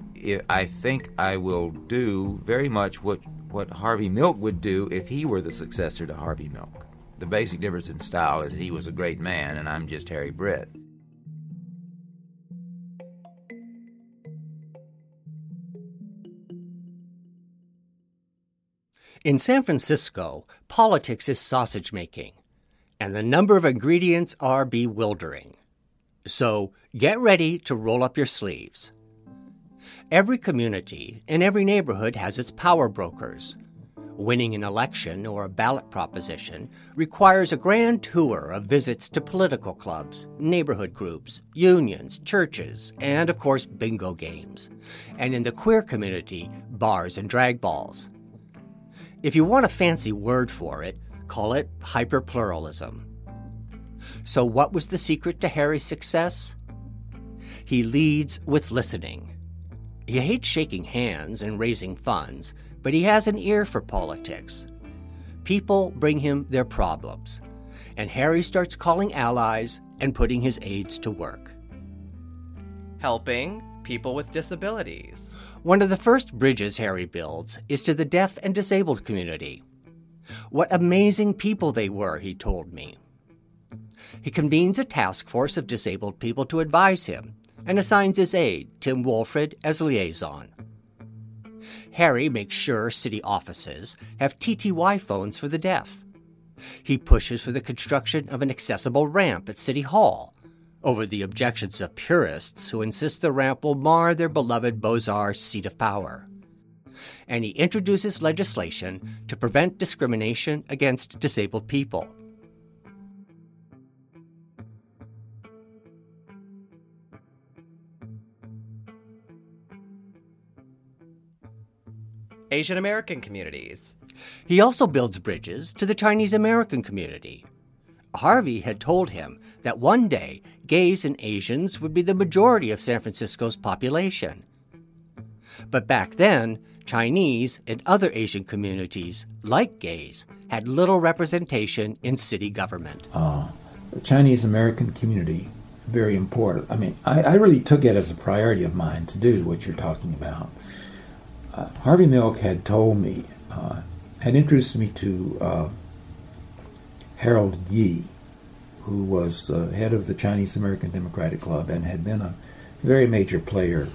[0.50, 3.20] I think I will do very much what,
[3.50, 6.86] what Harvey Milk would do if he were the successor to Harvey Milk.
[7.18, 10.08] The basic difference in style is that he was a great man and I'm just
[10.08, 10.68] Harry Britt.
[19.24, 22.32] In San Francisco, politics is sausage making
[22.98, 25.56] and the number of ingredients are bewildering.
[26.26, 28.92] So get ready to roll up your sleeves.
[30.10, 33.56] Every community in every neighborhood has its power brokers.
[34.16, 39.72] Winning an election or a ballot proposition requires a grand tour of visits to political
[39.72, 44.68] clubs, neighborhood groups, unions, churches, and of course, bingo games.
[45.16, 48.10] And in the queer community, bars and drag balls.
[49.22, 50.98] If you want a fancy word for it,
[51.28, 53.04] call it hyperpluralism.
[54.24, 56.56] So, what was the secret to Harry's success?
[57.64, 59.30] He leads with listening.
[60.08, 62.52] He hates shaking hands and raising funds,
[62.82, 64.66] but he has an ear for politics.
[65.44, 67.40] People bring him their problems,
[67.96, 71.52] and Harry starts calling allies and putting his aides to work.
[72.98, 75.36] Helping people with disabilities.
[75.62, 79.62] One of the first bridges Harry builds is to the deaf and disabled community.
[80.50, 82.96] What amazing people they were, he told me.
[84.20, 88.70] He convenes a task force of disabled people to advise him and assigns his aide,
[88.80, 90.48] Tim Wolfred, as liaison.
[91.92, 96.04] Harry makes sure city offices have TTY phones for the deaf.
[96.82, 100.34] He pushes for the construction of an accessible ramp at City Hall
[100.82, 105.66] over the objections of purists who insist the ramp will mar their beloved Beaux-Arts seat
[105.66, 106.26] of power
[107.28, 112.08] and he introduces legislation to prevent discrimination against disabled people.
[122.50, 123.96] Asian American communities.
[124.46, 127.46] He also builds bridges to the Chinese American community.
[128.14, 132.80] Harvey had told him that one day gays and Asians would be the majority of
[132.80, 134.44] San Francisco's population.
[135.70, 142.50] But back then, Chinese and other Asian communities, like gays, had little representation in city
[142.50, 143.06] government.
[143.12, 143.48] Uh,
[143.92, 145.48] the Chinese American community,
[145.86, 146.70] very important.
[146.70, 149.66] I mean, I, I, really took it as a priority of mine to do what
[149.66, 150.50] you're talking about.
[151.54, 153.82] Uh, Harvey Milk had told me, uh,
[154.20, 155.68] had introduced me to uh,
[157.16, 158.04] Harold Yi,
[158.84, 162.34] who was uh, head of the Chinese American Democratic Club and had been a
[162.82, 163.88] very major player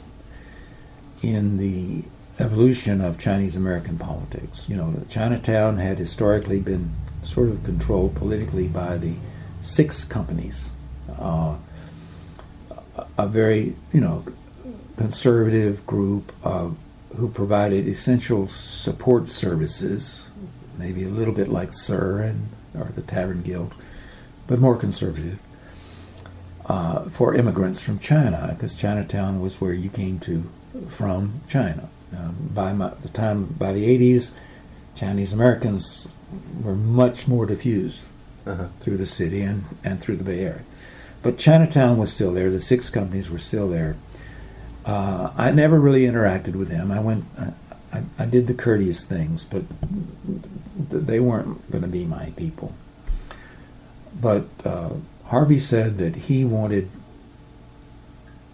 [1.21, 2.05] in the
[2.39, 4.67] evolution of Chinese American politics.
[4.69, 9.15] You know, Chinatown had historically been sort of controlled politically by the
[9.61, 10.71] six companies,
[11.19, 11.57] uh,
[13.17, 14.23] a very, you know,
[14.95, 16.77] conservative group of
[17.15, 20.29] who provided essential support services,
[20.77, 23.75] maybe a little bit like SIR and or the Tavern Guild,
[24.47, 25.39] but more conservative,
[26.67, 30.49] uh, for immigrants from China, because Chinatown was where you came to
[30.87, 31.89] from China.
[32.15, 34.33] Um, by my, the time, by the 80s,
[34.95, 36.19] Chinese Americans
[36.61, 38.01] were much more diffused
[38.45, 38.67] uh-huh.
[38.79, 40.63] through the city and, and through the Bay Area.
[41.21, 42.49] But Chinatown was still there.
[42.49, 43.97] The six companies were still there.
[44.85, 46.91] Uh, I never really interacted with them.
[46.91, 47.53] I went, I,
[47.91, 49.63] I, I did the courteous things, but
[50.89, 52.73] they weren't going to be my people.
[54.19, 54.91] But uh,
[55.25, 56.89] Harvey said that he wanted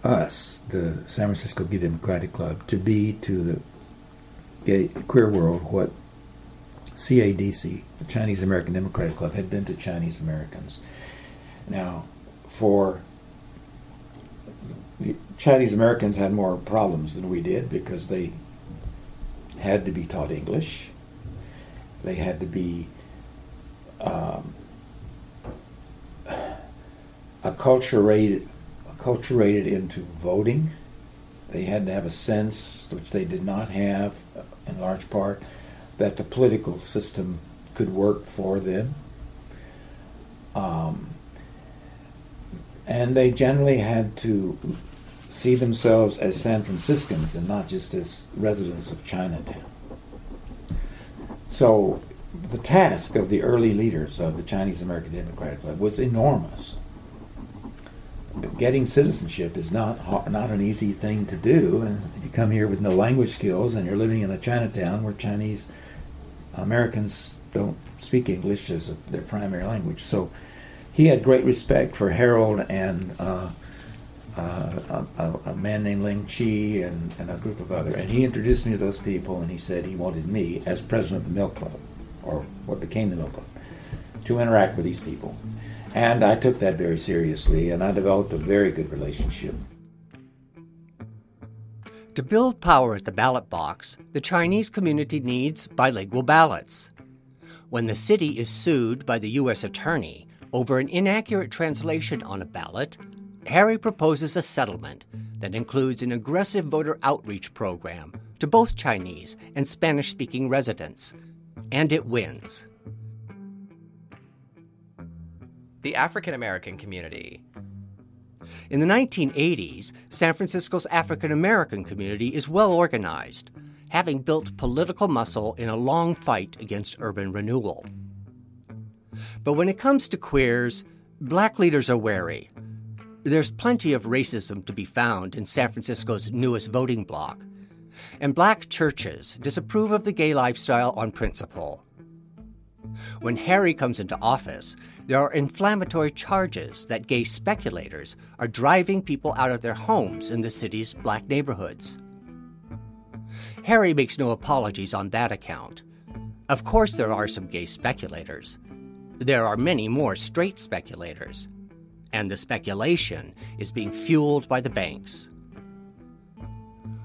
[0.02, 3.60] us, the San Francisco Gay Democratic Club, to be to the
[4.64, 5.90] gay queer world what
[6.94, 10.80] CADC, the Chinese American Democratic Club, had been to Chinese Americans.
[11.66, 12.04] Now,
[12.48, 13.00] for
[15.00, 18.32] the Chinese Americans had more problems than we did because they
[19.58, 20.90] had to be taught English.
[22.02, 22.86] They had to be
[24.00, 24.54] um,
[27.44, 28.48] acculturated,
[28.88, 30.70] acculturated into voting.
[31.50, 34.14] They had to have a sense, which they did not have
[34.66, 35.42] in large part,
[35.98, 37.38] that the political system
[37.74, 38.94] could work for them.
[40.54, 41.10] Um,
[42.86, 44.58] and they generally had to
[45.28, 49.64] see themselves as San Franciscans and not just as residents of Chinatown.
[51.48, 52.02] So
[52.50, 56.78] the task of the early leaders of the Chinese American Democratic Club was enormous.
[58.58, 62.66] Getting citizenship is not not an easy thing to do, and if you come here
[62.66, 65.68] with no language skills and you're living in a Chinatown where Chinese
[66.54, 70.30] Americans don't speak English as their primary language, so
[70.92, 73.50] he had great respect for Harold and uh,
[74.36, 78.24] uh, a, a, man named Ling Chi and, and a group of other, and he
[78.24, 81.34] introduced me to those people, and he said he wanted me as president of the
[81.34, 81.78] Milk Club,
[82.22, 83.46] or what became the Milk Club,
[84.24, 85.36] to interact with these people.
[85.94, 89.54] And I took that very seriously, and I developed a very good relationship.
[92.16, 96.90] To build power at the ballot box, the Chinese community needs bilingual ballots.
[97.70, 99.62] When the city is sued by the U.S.
[99.62, 102.96] attorney over an inaccurate translation on a ballot,
[103.46, 105.04] Harry proposes a settlement
[105.38, 111.14] that includes an aggressive voter outreach program to both Chinese and Spanish speaking residents,
[111.70, 112.66] and it wins.
[115.84, 117.42] The African American community.
[118.70, 123.50] In the 1980s, San Francisco's African American community is well organized,
[123.90, 127.84] having built political muscle in a long fight against urban renewal.
[129.42, 130.84] But when it comes to queers,
[131.20, 132.50] black leaders are wary
[133.24, 137.38] there's plenty of racism to be found in San Francisco's newest voting bloc,
[138.20, 141.82] and black churches disapprove of the gay lifestyle on principle.
[143.20, 144.76] When Harry comes into office,
[145.06, 150.40] there are inflammatory charges that gay speculators are driving people out of their homes in
[150.40, 151.98] the city's black neighborhoods.
[153.64, 155.82] Harry makes no apologies on that account.
[156.48, 158.58] Of course, there are some gay speculators.
[159.18, 161.48] There are many more straight speculators
[162.14, 165.28] and the speculation is being fueled by the banks.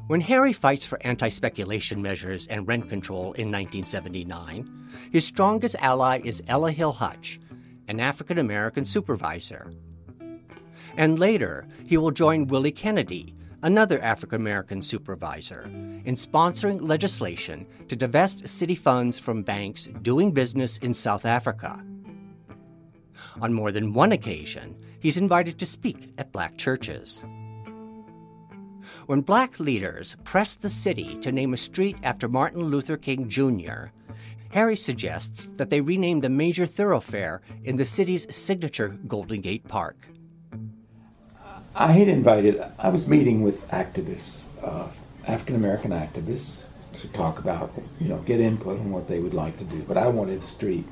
[0.10, 6.20] When Harry fights for anti speculation measures and rent control in 1979, his strongest ally
[6.24, 7.40] is Ella Hill Hutch,
[7.88, 9.72] an African American supervisor.
[10.98, 15.66] And later, he will join Willie Kennedy, another African American supervisor,
[16.06, 21.80] in sponsoring legislation to divest city funds from banks doing business in South Africa.
[23.42, 27.24] On more than one occasion, he's invited to speak at black churches.
[29.10, 33.86] When black leaders pressed the city to name a street after Martin Luther King Jr.,
[34.52, 40.08] Harry suggests that they rename the major thoroughfare in the city's signature Golden Gate Park.
[41.74, 44.90] I had invited, I was meeting with activists, uh,
[45.26, 49.58] African American activists, to talk about, you know, get input on what they would like
[49.58, 49.82] to do.
[49.88, 50.86] But I wanted a street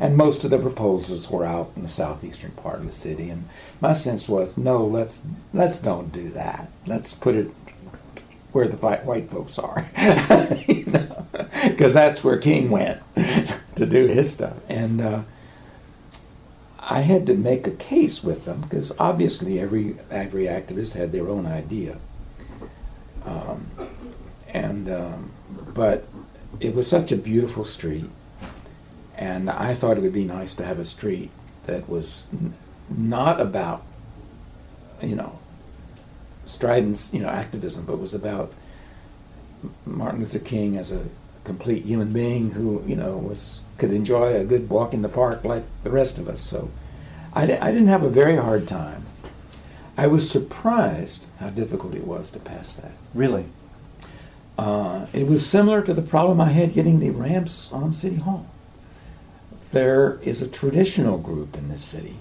[0.00, 3.28] and most of the proposals were out in the southeastern part of the city.
[3.28, 3.46] And
[3.82, 5.22] my sense was, no, let's
[5.52, 6.70] let's don't do that.
[6.86, 7.50] Let's put it
[8.52, 11.26] where the white folks are, because you know?
[11.76, 13.00] that's where King went
[13.76, 14.56] to do his stuff.
[14.68, 15.22] And uh,
[16.80, 21.28] I had to make a case with them because obviously every every activist had their
[21.28, 21.98] own idea.
[23.26, 23.66] Um,
[24.48, 25.30] and um,
[25.74, 26.08] but
[26.58, 28.08] it was such a beautiful street
[29.20, 31.30] and I thought it would be nice to have a street
[31.66, 32.54] that was n-
[32.88, 33.84] not about,
[35.02, 35.38] you know,
[36.46, 38.52] strident, you know, activism, but was about
[39.84, 41.04] Martin Luther King as a
[41.44, 45.44] complete human being who, you know, was could enjoy a good walk in the park
[45.44, 46.40] like the rest of us.
[46.40, 46.70] So
[47.34, 49.04] I, I didn't have a very hard time.
[49.98, 52.92] I was surprised how difficult it was to pass that.
[53.14, 53.44] Really?
[54.56, 58.46] Uh, it was similar to the problem I had getting the ramps on City Hall.
[59.72, 62.16] There is a traditional group in this city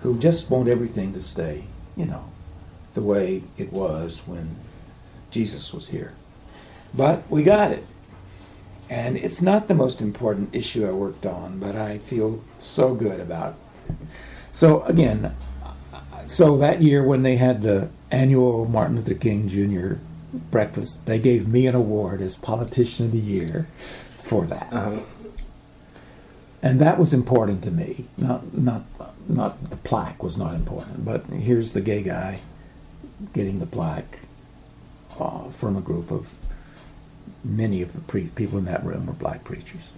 [0.00, 1.64] who just want everything to stay,
[1.96, 2.26] you know,
[2.94, 4.56] the way it was when
[5.30, 6.14] Jesus was here.
[6.94, 7.84] But we got it.
[8.88, 13.20] And it's not the most important issue I worked on, but I feel so good
[13.20, 13.54] about
[13.88, 13.96] it.
[14.52, 15.34] So, again,
[16.26, 19.94] so that year when they had the annual Martin Luther King Jr.
[20.50, 23.66] breakfast, they gave me an award as Politician of the Year
[24.22, 24.72] for that.
[24.72, 25.00] Uh-huh.
[26.62, 28.06] And that was important to me.
[28.16, 28.84] Not, not,
[29.28, 32.40] not the plaque was not important, but here's the gay guy
[33.32, 34.20] getting the plaque
[35.18, 36.34] uh, from a group of
[37.44, 39.92] many of the pre- people in that room were black preachers.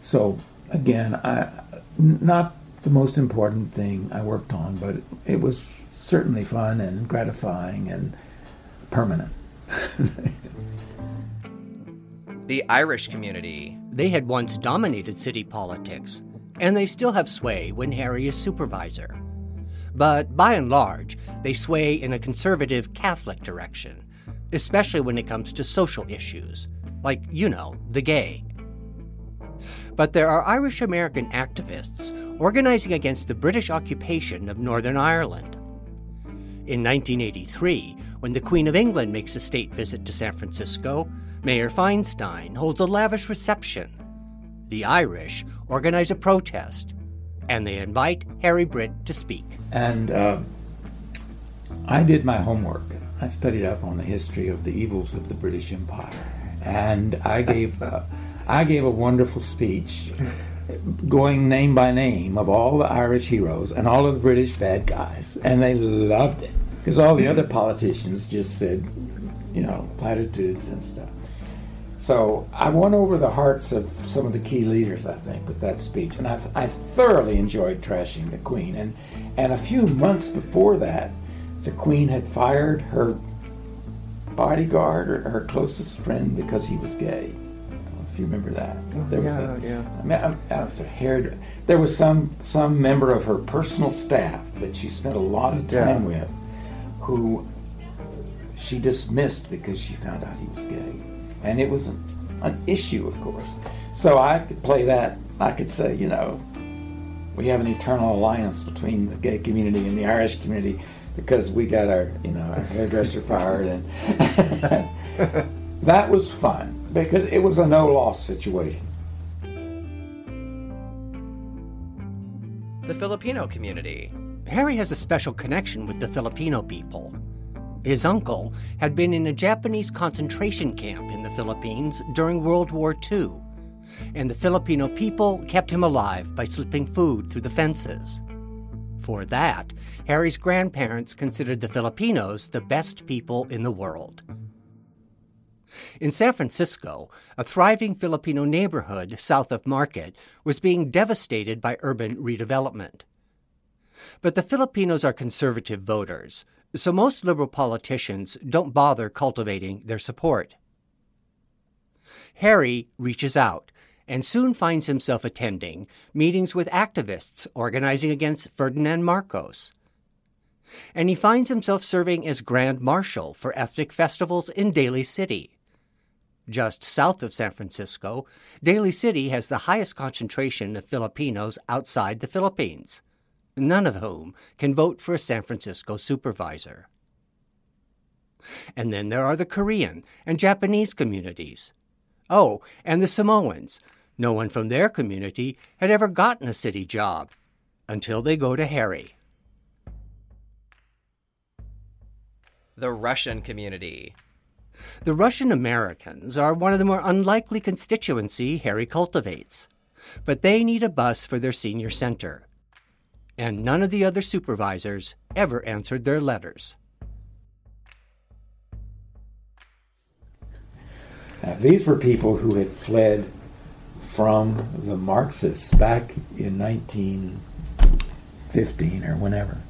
[0.00, 0.38] So
[0.70, 1.50] again, I,
[1.98, 7.90] not the most important thing I worked on, but it was certainly fun and gratifying
[7.90, 8.14] and
[8.90, 9.32] permanent.
[12.46, 13.79] the Irish community.
[13.92, 16.22] They had once dominated city politics,
[16.60, 19.18] and they still have sway when Harry is supervisor.
[19.94, 24.04] But by and large, they sway in a conservative Catholic direction
[24.52, 26.68] especially when it comes to social issues,
[27.02, 28.44] like, you know, the gay.
[29.94, 35.54] But there are Irish American activists organizing against the British occupation of Northern Ireland.
[36.66, 41.10] In 1983, when the Queen of England makes a state visit to San Francisco,
[41.42, 43.90] Mayor Feinstein holds a lavish reception.
[44.68, 46.94] The Irish organize a protest,
[47.48, 49.44] and they invite Harry Britt to speak.
[49.72, 50.40] And uh,
[51.86, 52.82] I did my homework.
[53.22, 56.10] I studied up on the history of the evils of the British Empire,
[56.62, 58.02] and I gave uh,
[58.46, 60.12] I gave a wonderful speech,
[61.08, 64.86] going name by name of all the Irish heroes and all of the British bad
[64.86, 68.86] guys, and they loved it because all the other politicians just said,
[69.54, 71.08] you know, platitudes and stuff.
[72.00, 75.60] So I won over the hearts of some of the key leaders, I think, with
[75.60, 78.74] that speech, and I, I thoroughly enjoyed trashing the Queen.
[78.74, 78.96] And
[79.36, 81.10] and a few months before that,
[81.62, 83.16] the queen had fired her
[84.34, 87.32] bodyguard or her closest friend because he was gay.
[88.10, 90.26] If you remember that, oh, there was yeah, a, yeah.
[90.50, 91.38] I, um, was a hair.
[91.66, 95.68] There was some some member of her personal staff that she spent a lot of
[95.68, 96.20] time yeah.
[96.20, 96.30] with,
[97.00, 97.46] who
[98.56, 101.00] she dismissed because she found out he was gay,
[101.42, 102.02] and it was an,
[102.42, 103.50] an issue, of course.
[103.92, 105.18] So I could play that.
[105.40, 106.40] I could say, you know,
[107.36, 110.80] we have an eternal alliance between the gay community and the Irish community
[111.16, 113.84] because we got our you know our hairdresser fired and
[115.82, 118.80] that was fun because it was a no loss situation.
[122.86, 124.12] The Filipino community.
[124.46, 127.14] Harry has a special connection with the Filipino people.
[127.84, 132.94] His uncle had been in a Japanese concentration camp in the Philippines during World War
[133.10, 133.30] II,
[134.14, 138.20] and the Filipino people kept him alive by slipping food through the fences.
[139.00, 139.72] For that,
[140.06, 144.22] Harry's grandparents considered the Filipinos the best people in the world.
[146.00, 150.14] In San Francisco, a thriving Filipino neighborhood south of Market
[150.44, 153.02] was being devastated by urban redevelopment.
[154.20, 156.44] But the Filipinos are conservative voters,
[156.74, 160.54] so most liberal politicians don't bother cultivating their support.
[162.34, 163.70] Harry reaches out
[164.06, 169.72] and soon finds himself attending meetings with activists organizing against Ferdinand Marcos.
[170.94, 175.58] And he finds himself serving as Grand Marshal for ethnic festivals in Daly City.
[176.48, 178.26] Just south of San Francisco,
[178.62, 183.02] Daly City has the highest concentration of Filipinos outside the Philippines,
[183.56, 186.88] none of whom can vote for a San Francisco supervisor.
[188.76, 191.72] And then there are the Korean and Japanese communities.
[192.28, 193.80] Oh, and the Samoans,
[194.16, 197.30] no one from their community had ever gotten a city job
[197.88, 199.16] until they go to Harry.
[202.76, 204.14] The Russian community.
[205.04, 209.68] The Russian Americans are one of the more unlikely constituency Harry cultivates,
[210.24, 212.46] but they need a bus for their senior center.
[213.40, 216.76] And none of the other supervisors ever answered their letters.
[221.42, 223.32] Now, these were people who had fled
[224.02, 229.62] from the Marxists back in 1915 or whenever.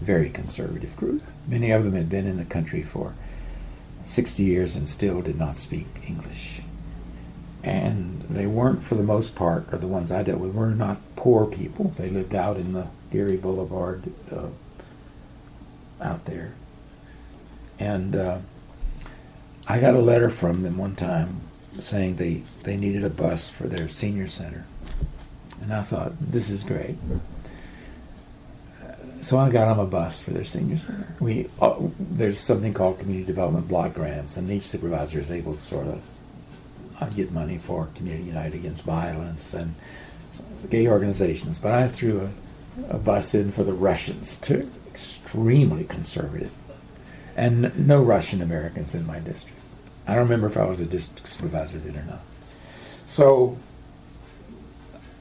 [0.00, 1.24] Very conservative group.
[1.48, 3.16] Many of them had been in the country for
[4.04, 6.62] 60 years and still did not speak English.
[7.62, 10.98] And they weren't, for the most part, or the ones I dealt with, were not
[11.16, 11.90] poor people.
[11.96, 14.48] They lived out in the Geary Boulevard uh,
[16.00, 16.54] out there.
[17.78, 18.38] And uh,
[19.68, 21.42] I got a letter from them one time
[21.78, 24.64] saying they, they needed a bus for their senior center.
[25.60, 26.96] And I thought, this is great.
[29.20, 31.14] So I got them a bus for their senior center.
[31.20, 35.60] We uh, there's something called community development block grants, and each supervisor is able to
[35.60, 36.00] sort of
[37.00, 39.74] uh, get money for Community United Against Violence and
[40.68, 41.58] gay organizations.
[41.58, 42.30] But I threw
[42.90, 46.52] a, a bus in for the Russians too, extremely conservative,
[47.36, 49.58] and no Russian Americans in my district.
[50.06, 52.20] I don't remember if I was a district supervisor then or not.
[53.04, 53.56] So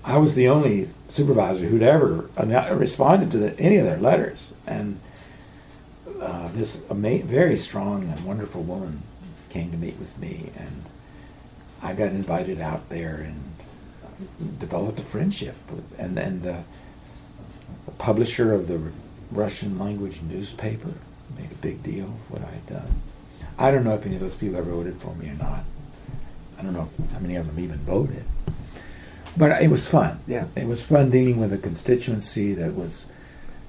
[0.04, 2.30] I was the only supervisor who'd ever
[2.76, 4.56] responded to the, any of their letters.
[4.66, 5.00] And
[6.20, 9.04] uh, this ama- very strong and wonderful woman
[9.50, 10.84] came to meet with me, and
[11.82, 16.64] I got invited out there and developed a friendship with, and then the,
[17.86, 18.92] the publisher of the
[19.32, 20.94] Russian language newspaper
[21.38, 23.02] made a big deal of what I had done.
[23.58, 25.64] I don't know if any of those people ever voted for me or not.
[26.58, 28.26] I don't know how many of them even voted.
[29.38, 30.20] But it was fun.
[30.28, 30.48] Yeah.
[30.56, 33.06] It was fun dealing with a constituency that was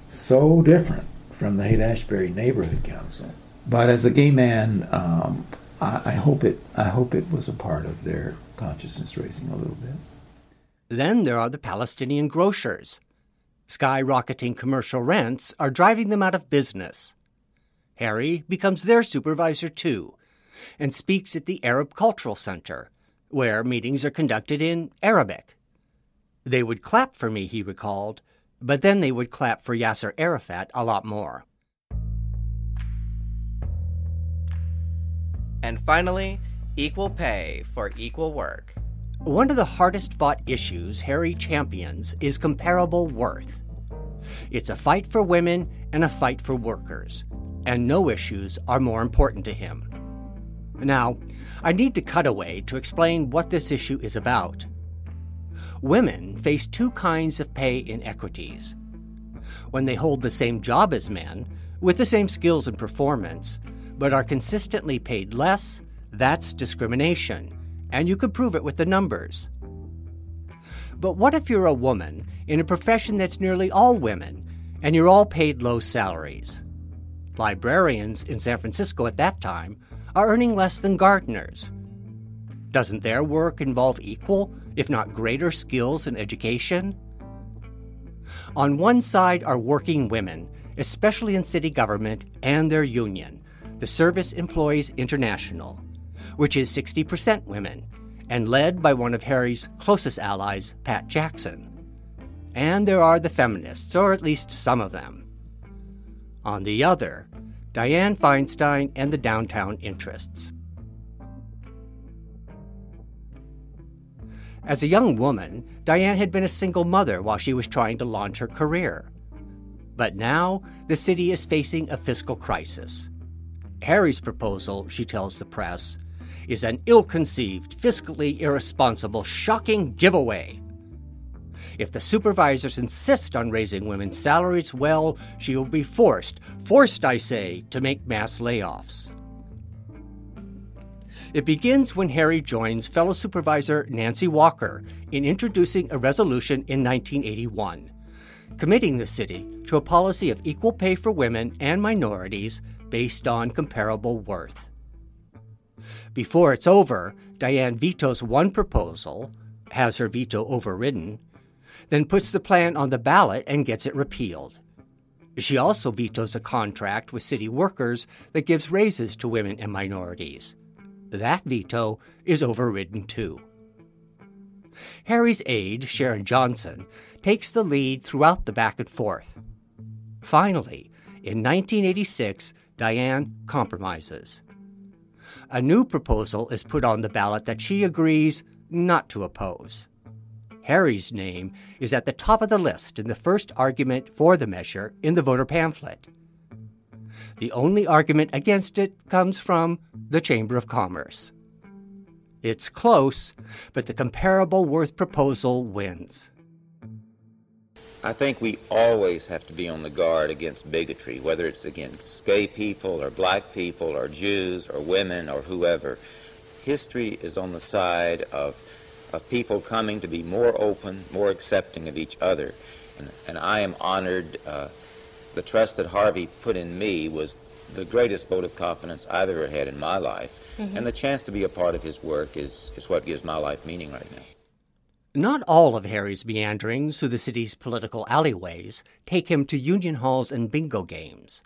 [0.09, 3.31] so different from the Haight Ashbury Neighborhood Council.
[3.65, 5.45] But as a gay man, um,
[5.81, 6.59] I, I hope it.
[6.77, 9.95] I hope it was a part of their consciousness raising a little bit.
[10.87, 12.99] Then there are the Palestinian grocers.
[13.67, 17.15] Skyrocketing commercial rents are driving them out of business.
[17.95, 20.15] Harry becomes their supervisor too,
[20.77, 22.89] and speaks at the Arab Cultural Center,
[23.29, 25.55] where meetings are conducted in Arabic.
[26.43, 28.21] They would clap for me, he recalled,
[28.61, 31.45] but then they would clap for Yasser Arafat a lot more.
[35.63, 36.39] And finally,
[36.75, 38.73] equal pay for equal work.
[39.19, 43.61] One of the hardest fought issues Harry champions is comparable worth.
[44.49, 47.25] It's a fight for women and a fight for workers,
[47.65, 49.87] and no issues are more important to him.
[50.79, 51.17] Now,
[51.61, 54.65] I need to cut away to explain what this issue is about.
[55.81, 58.75] Women face two kinds of pay inequities.
[59.69, 61.45] When they hold the same job as men,
[61.79, 63.59] with the same skills and performance,
[64.01, 65.79] but are consistently paid less,
[66.11, 67.55] that's discrimination,
[67.91, 69.47] and you could prove it with the numbers.
[70.95, 74.43] But what if you're a woman in a profession that's nearly all women,
[74.81, 76.63] and you're all paid low salaries?
[77.37, 79.77] Librarians in San Francisco at that time
[80.15, 81.69] are earning less than gardeners.
[82.71, 86.97] Doesn't their work involve equal, if not greater, skills and education?
[88.55, 90.49] On one side are working women,
[90.79, 93.40] especially in city government and their union,
[93.81, 95.81] the Service Employees International,
[96.35, 97.83] which is 60% women
[98.29, 101.67] and led by one of Harry's closest allies, Pat Jackson.
[102.53, 105.25] And there are the feminists, or at least some of them.
[106.45, 107.27] On the other,
[107.73, 110.53] Dianne Feinstein and the downtown interests.
[114.63, 118.05] As a young woman, Dianne had been a single mother while she was trying to
[118.05, 119.09] launch her career.
[119.95, 123.09] But now, the city is facing a fiscal crisis.
[123.81, 125.97] Harry's proposal, she tells the press,
[126.47, 130.59] is an ill conceived, fiscally irresponsible, shocking giveaway.
[131.77, 137.17] If the supervisors insist on raising women's salaries, well, she will be forced, forced, I
[137.17, 139.11] say, to make mass layoffs.
[141.33, 147.89] It begins when Harry joins fellow supervisor Nancy Walker in introducing a resolution in 1981,
[148.57, 152.61] committing the city to a policy of equal pay for women and minorities
[152.91, 154.69] based on comparable worth.
[156.13, 159.31] Before it's over, Dianne vetoes one proposal,
[159.71, 161.17] has her veto overridden,
[161.89, 164.59] then puts the plan on the ballot and gets it repealed.
[165.37, 170.55] She also vetoes a contract with city workers that gives raises to women and minorities.
[171.09, 173.41] That veto is overridden too.
[175.05, 176.85] Harry's aide, Sharon Johnson,
[177.21, 179.39] takes the lead throughout the back and forth.
[180.21, 180.91] Finally,
[181.23, 184.41] in 1986, Dianne compromises.
[185.51, 189.87] A new proposal is put on the ballot that she agrees not to oppose.
[190.63, 194.47] Harry's name is at the top of the list in the first argument for the
[194.47, 196.07] measure in the voter pamphlet.
[197.37, 199.77] The only argument against it comes from
[200.09, 201.31] the Chamber of Commerce.
[202.41, 203.35] It's close,
[203.73, 206.30] but the comparable worth proposal wins.
[208.03, 212.25] I think we always have to be on the guard against bigotry, whether it's against
[212.25, 215.99] gay people or black people or Jews or women or whoever.
[216.63, 218.59] History is on the side of,
[219.13, 222.55] of people coming to be more open, more accepting of each other.
[222.97, 224.37] And, and I am honored.
[224.47, 224.69] Uh,
[225.35, 227.37] the trust that Harvey put in me was
[227.75, 230.55] the greatest vote of confidence I've ever had in my life.
[230.57, 230.75] Mhm.
[230.75, 233.37] And the chance to be a part of his work is, is what gives my
[233.37, 234.23] life meaning right now.
[235.13, 240.31] Not all of Harry's meanderings through the city's political alleyways take him to union halls
[240.31, 241.43] and bingo games.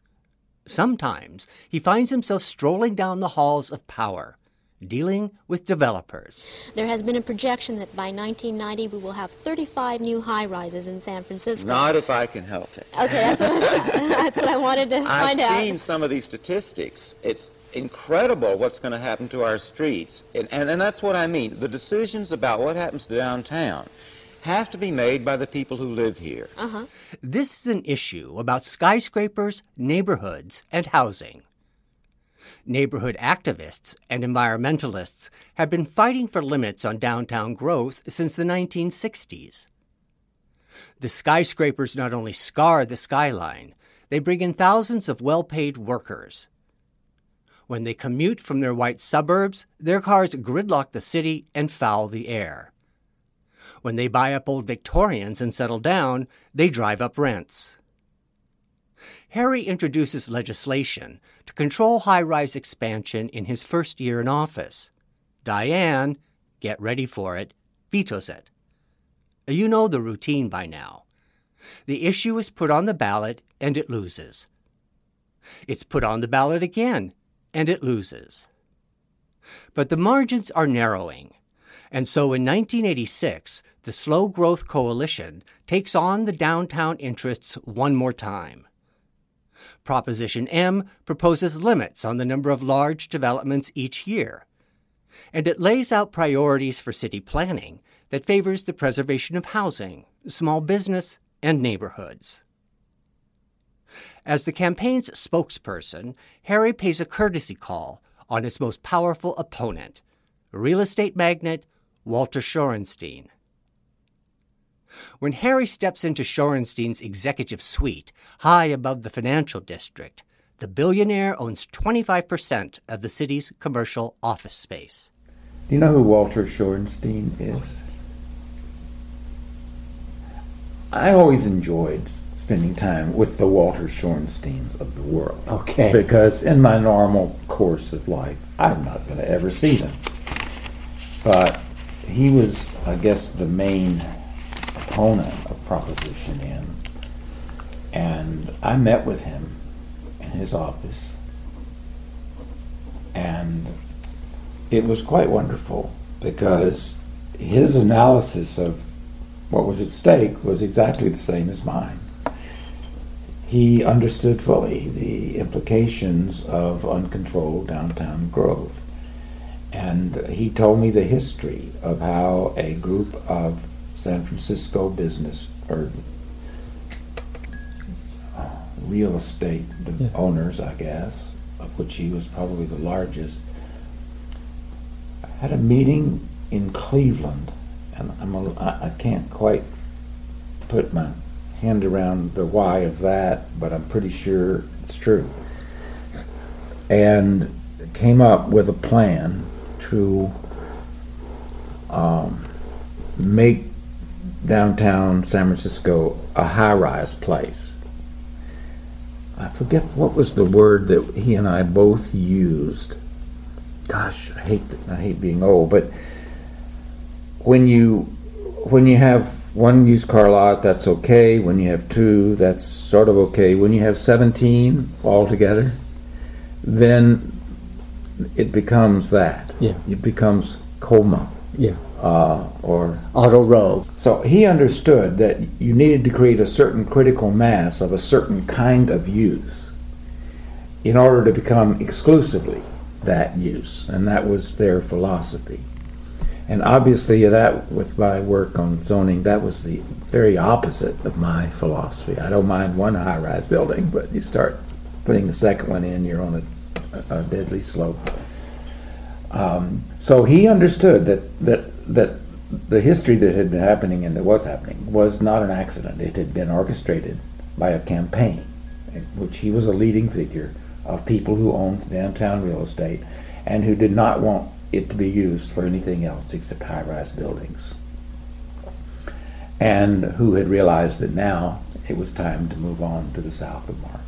[0.68, 4.38] Sometimes he finds himself strolling down the halls of power,
[4.86, 6.72] dealing with developers.
[6.76, 10.88] There has been a projection that by 1990 we will have 35 new high rises
[10.88, 11.68] in San Francisco.
[11.68, 12.88] Not if I can help it.
[12.93, 13.59] Okay, that's what,
[13.93, 15.57] that's what I wanted to I've find out.
[15.57, 17.16] seen some of these statistics.
[17.24, 20.23] It's incredible what's going to happen to our streets.
[20.34, 21.59] And, and, and that's what I mean.
[21.59, 23.88] The decisions about what happens to downtown
[24.41, 26.49] have to be made by the people who live here.
[26.57, 26.86] Uh-huh.
[27.21, 31.41] This is an issue about skyscrapers, neighborhoods, and housing.
[32.65, 39.67] Neighborhood activists and environmentalists have been fighting for limits on downtown growth since the 1960s.
[40.99, 43.73] The skyscrapers not only scar the skyline,
[44.09, 46.47] they bring in thousands of well paid workers.
[47.68, 52.28] When they commute from their white suburbs, their cars gridlock the city and foul the
[52.28, 52.72] air.
[53.82, 57.78] When they buy up old Victorians and settle down, they drive up rents.
[59.30, 64.91] Harry introduces legislation to control high rise expansion in his first year in office.
[65.43, 66.18] Dianne,
[66.59, 67.53] get ready for it,
[67.91, 68.49] vetoes it.
[69.47, 71.03] You know the routine by now.
[71.86, 74.47] The issue is put on the ballot and it loses.
[75.68, 77.13] It's put on the ballot again
[77.56, 78.47] and it loses.
[79.74, 81.34] But the margins are narrowing.
[81.89, 88.12] And so in 1986, the Slow Growth Coalition takes on the downtown interests one more
[88.12, 88.68] time.
[89.86, 94.45] Proposition M proposes limits on the number of large developments each year,
[95.32, 97.80] and it lays out priorities for city planning
[98.10, 102.43] that favors the preservation of housing, small business, and neighborhoods.
[104.26, 110.01] As the campaign's spokesperson, Harry pays a courtesy call on its most powerful opponent,
[110.51, 111.65] real estate magnate
[112.03, 113.28] Walter Shorenstein.
[115.19, 120.23] When Harry steps into Shorenstein's executive suite, high above the financial district,
[120.59, 125.11] the billionaire owns 25% of the city's commercial office space.
[125.67, 127.99] Do you know who Walter Shorenstein is?
[130.95, 135.43] I always enjoyed spending time with the Walter Shorensteins of the world.
[135.47, 135.91] Okay.
[135.91, 139.91] Because in my normal course of life, I'm not going to ever see them.
[141.23, 141.59] But
[142.07, 144.05] he was, I guess, the main
[144.75, 146.75] opponent of Proposition N.
[147.91, 149.57] And I met with him
[150.21, 151.11] in his office.
[153.13, 153.67] And
[154.71, 155.91] it was quite wonderful
[156.21, 156.95] because
[157.37, 158.81] his analysis of
[159.49, 161.99] what was at stake was exactly the same as mine.
[163.47, 168.81] He understood fully the implications of uncontrolled downtown growth.
[169.71, 175.91] And he told me the history of how a group of San Francisco business or
[178.87, 179.65] real estate
[179.99, 180.07] Yeah.
[180.15, 183.41] owners, I guess, of which he was probably the largest,
[185.39, 186.21] had a meeting
[186.51, 187.51] in Cleveland,
[187.97, 189.63] and I'm a, I, I can't quite
[190.67, 191.11] put my
[191.61, 195.29] hand around the why of that, but I'm pretty sure it's true.
[196.89, 197.59] And
[197.93, 199.45] came up with a plan
[199.79, 200.31] to
[201.89, 202.45] um,
[203.17, 203.63] make
[204.45, 207.75] downtown San Francisco a high-rise place.
[209.37, 212.97] I forget what was the word that he and I both used.
[213.87, 215.89] Gosh, I hate I hate being old, but
[217.45, 218.01] when you
[218.65, 221.39] when you have one used car lot, that's okay.
[221.39, 223.55] When you have two, that's sort of okay.
[223.55, 225.71] When you have 17 altogether,
[226.61, 227.31] then
[228.35, 229.55] it becomes that.
[229.59, 229.75] Yeah.
[229.89, 231.31] It becomes Colma.
[231.57, 231.75] Yeah.
[232.01, 233.87] Uh, or Auto row.
[233.95, 238.45] so he understood that you needed to create a certain critical mass of a certain
[238.45, 239.71] kind of use
[240.83, 242.61] in order to become exclusively
[243.03, 245.59] that use, and that was their philosophy.
[246.47, 249.77] And obviously, that with my work on zoning, that was the
[250.11, 252.19] very opposite of my philosophy.
[252.19, 254.59] I don't mind one high-rise building, but you start
[255.05, 256.47] putting the second one in, you're on
[256.93, 257.97] a, a deadly slope.
[259.31, 262.19] Um, so he understood that that that
[262.69, 265.99] the history that had been happening and that was happening was not an accident.
[265.99, 267.17] It had been orchestrated
[267.57, 268.45] by a campaign
[268.93, 270.53] in which he was a leading figure
[270.85, 273.01] of people who owned downtown real estate
[273.45, 277.11] and who did not want it to be used for anything else except high rise
[277.11, 277.76] buildings.
[279.59, 283.69] And who had realized that now it was time to move on to the south
[283.69, 284.01] of Market.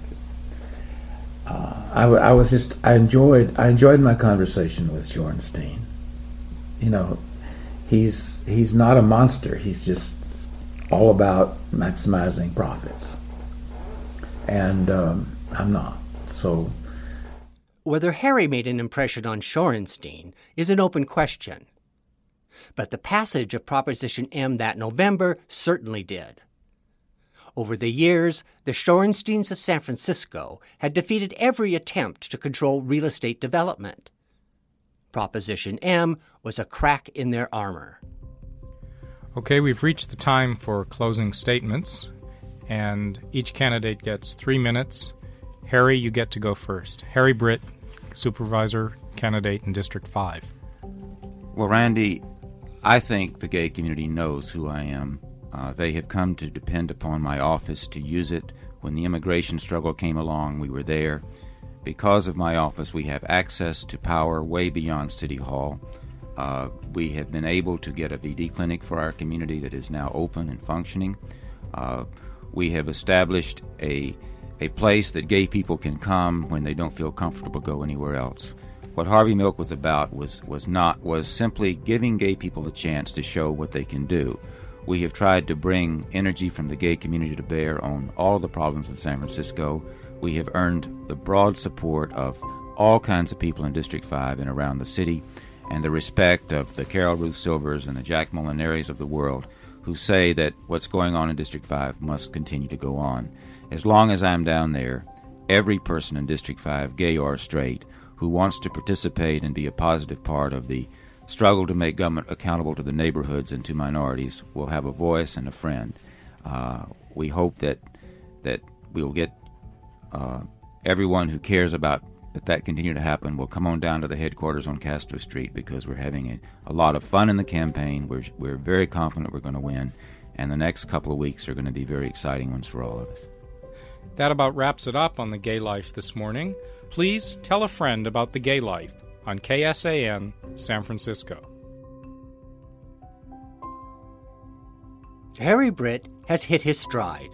[1.46, 5.80] Uh, I, I was just I enjoyed I enjoyed my conversation with Shorenstein.
[6.82, 7.18] You know,
[7.88, 9.56] he's he's not a monster.
[9.56, 10.16] He's just
[10.92, 13.16] all about maximizing profits,
[14.48, 15.98] and um, I'm not.
[16.26, 16.70] So,
[17.88, 21.66] whether Harry made an impression on Shorenstein is an open question.
[22.76, 26.42] But the passage of Proposition M that November certainly did.
[27.56, 33.06] Over the years, the Shorensteins of San Francisco had defeated every attempt to control real
[33.06, 34.12] estate development.
[35.14, 38.02] Proposition M was a crack in their armor.
[39.38, 42.10] Okay, we've reached the time for closing statements,
[42.68, 45.14] and each candidate gets three minutes.
[45.66, 47.02] Harry, you get to go first.
[47.02, 47.62] Harry Britt,
[48.18, 50.44] supervisor candidate in District 5.
[51.56, 52.24] Well, Randy,
[52.84, 55.20] I think the gay community knows who I am.
[55.54, 58.52] Uh, they have come to depend upon my office to use it.
[58.82, 61.24] When the immigration struggle came along, we were there.
[61.84, 65.80] Because of my office, we have access to power way beyond City Hall.
[66.36, 69.90] Uh, we have been able to get a VD clinic for our community that is
[69.90, 71.16] now open and functioning.
[71.74, 72.04] Uh,
[72.52, 74.16] we have established a
[74.60, 78.56] a place that gay people can come when they don't feel comfortable go anywhere else.
[78.96, 83.12] What Harvey Milk was about was was not was simply giving gay people a chance
[83.12, 84.40] to show what they can do.
[84.88, 88.48] We have tried to bring energy from the gay community to bear on all the
[88.48, 89.84] problems in San Francisco.
[90.22, 92.42] We have earned the broad support of
[92.78, 95.22] all kinds of people in District 5 and around the city,
[95.70, 99.46] and the respect of the Carol Ruth Silvers and the Jack Molinaris of the world
[99.88, 103.32] who say that what's going on in District 5 must continue to go on.
[103.72, 105.06] As long as I'm down there,
[105.50, 107.84] every person in District 5, gay or straight,
[108.16, 110.88] who wants to participate and be a positive part of the
[111.28, 115.38] struggle to make government accountable to the neighborhoods and to minorities will have a voice
[115.38, 115.94] and a friend.
[116.46, 117.80] Uh, we hope that
[118.44, 118.62] that
[118.94, 119.32] we will get
[120.14, 120.42] uh,
[120.86, 122.02] everyone who cares about
[122.34, 125.54] that that continue to happen will come on down to the headquarters on Castro Street
[125.54, 128.08] because we're having a, a lot of fun in the campaign.
[128.08, 129.92] We're we're very confident we're going to win,
[130.36, 133.00] and the next couple of weeks are going to be very exciting ones for all
[133.00, 133.28] of us.
[134.18, 136.56] That about wraps it up on the gay life this morning.
[136.90, 138.96] Please tell a friend about the gay life
[139.28, 141.48] on KSAN San Francisco.
[145.38, 147.30] Harry Britt has hit his stride.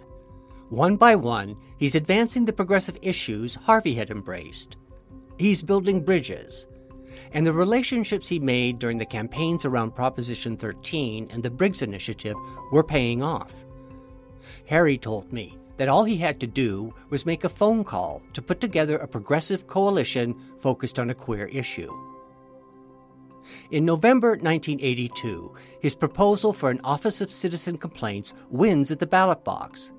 [0.68, 4.76] One by one, he's advancing the progressive issues Harvey had embraced.
[5.38, 6.66] He's building bridges.
[7.32, 12.36] And the relationships he made during the campaigns around Proposition 13 and the Briggs Initiative
[12.72, 13.54] were paying off.
[14.66, 18.42] Harry told me that all he had to do was make a phone call to
[18.42, 21.92] put together a progressive coalition focused on a queer issue.
[23.70, 29.44] In November 1982, his proposal for an Office of Citizen Complaints wins at the ballot
[29.44, 29.92] box,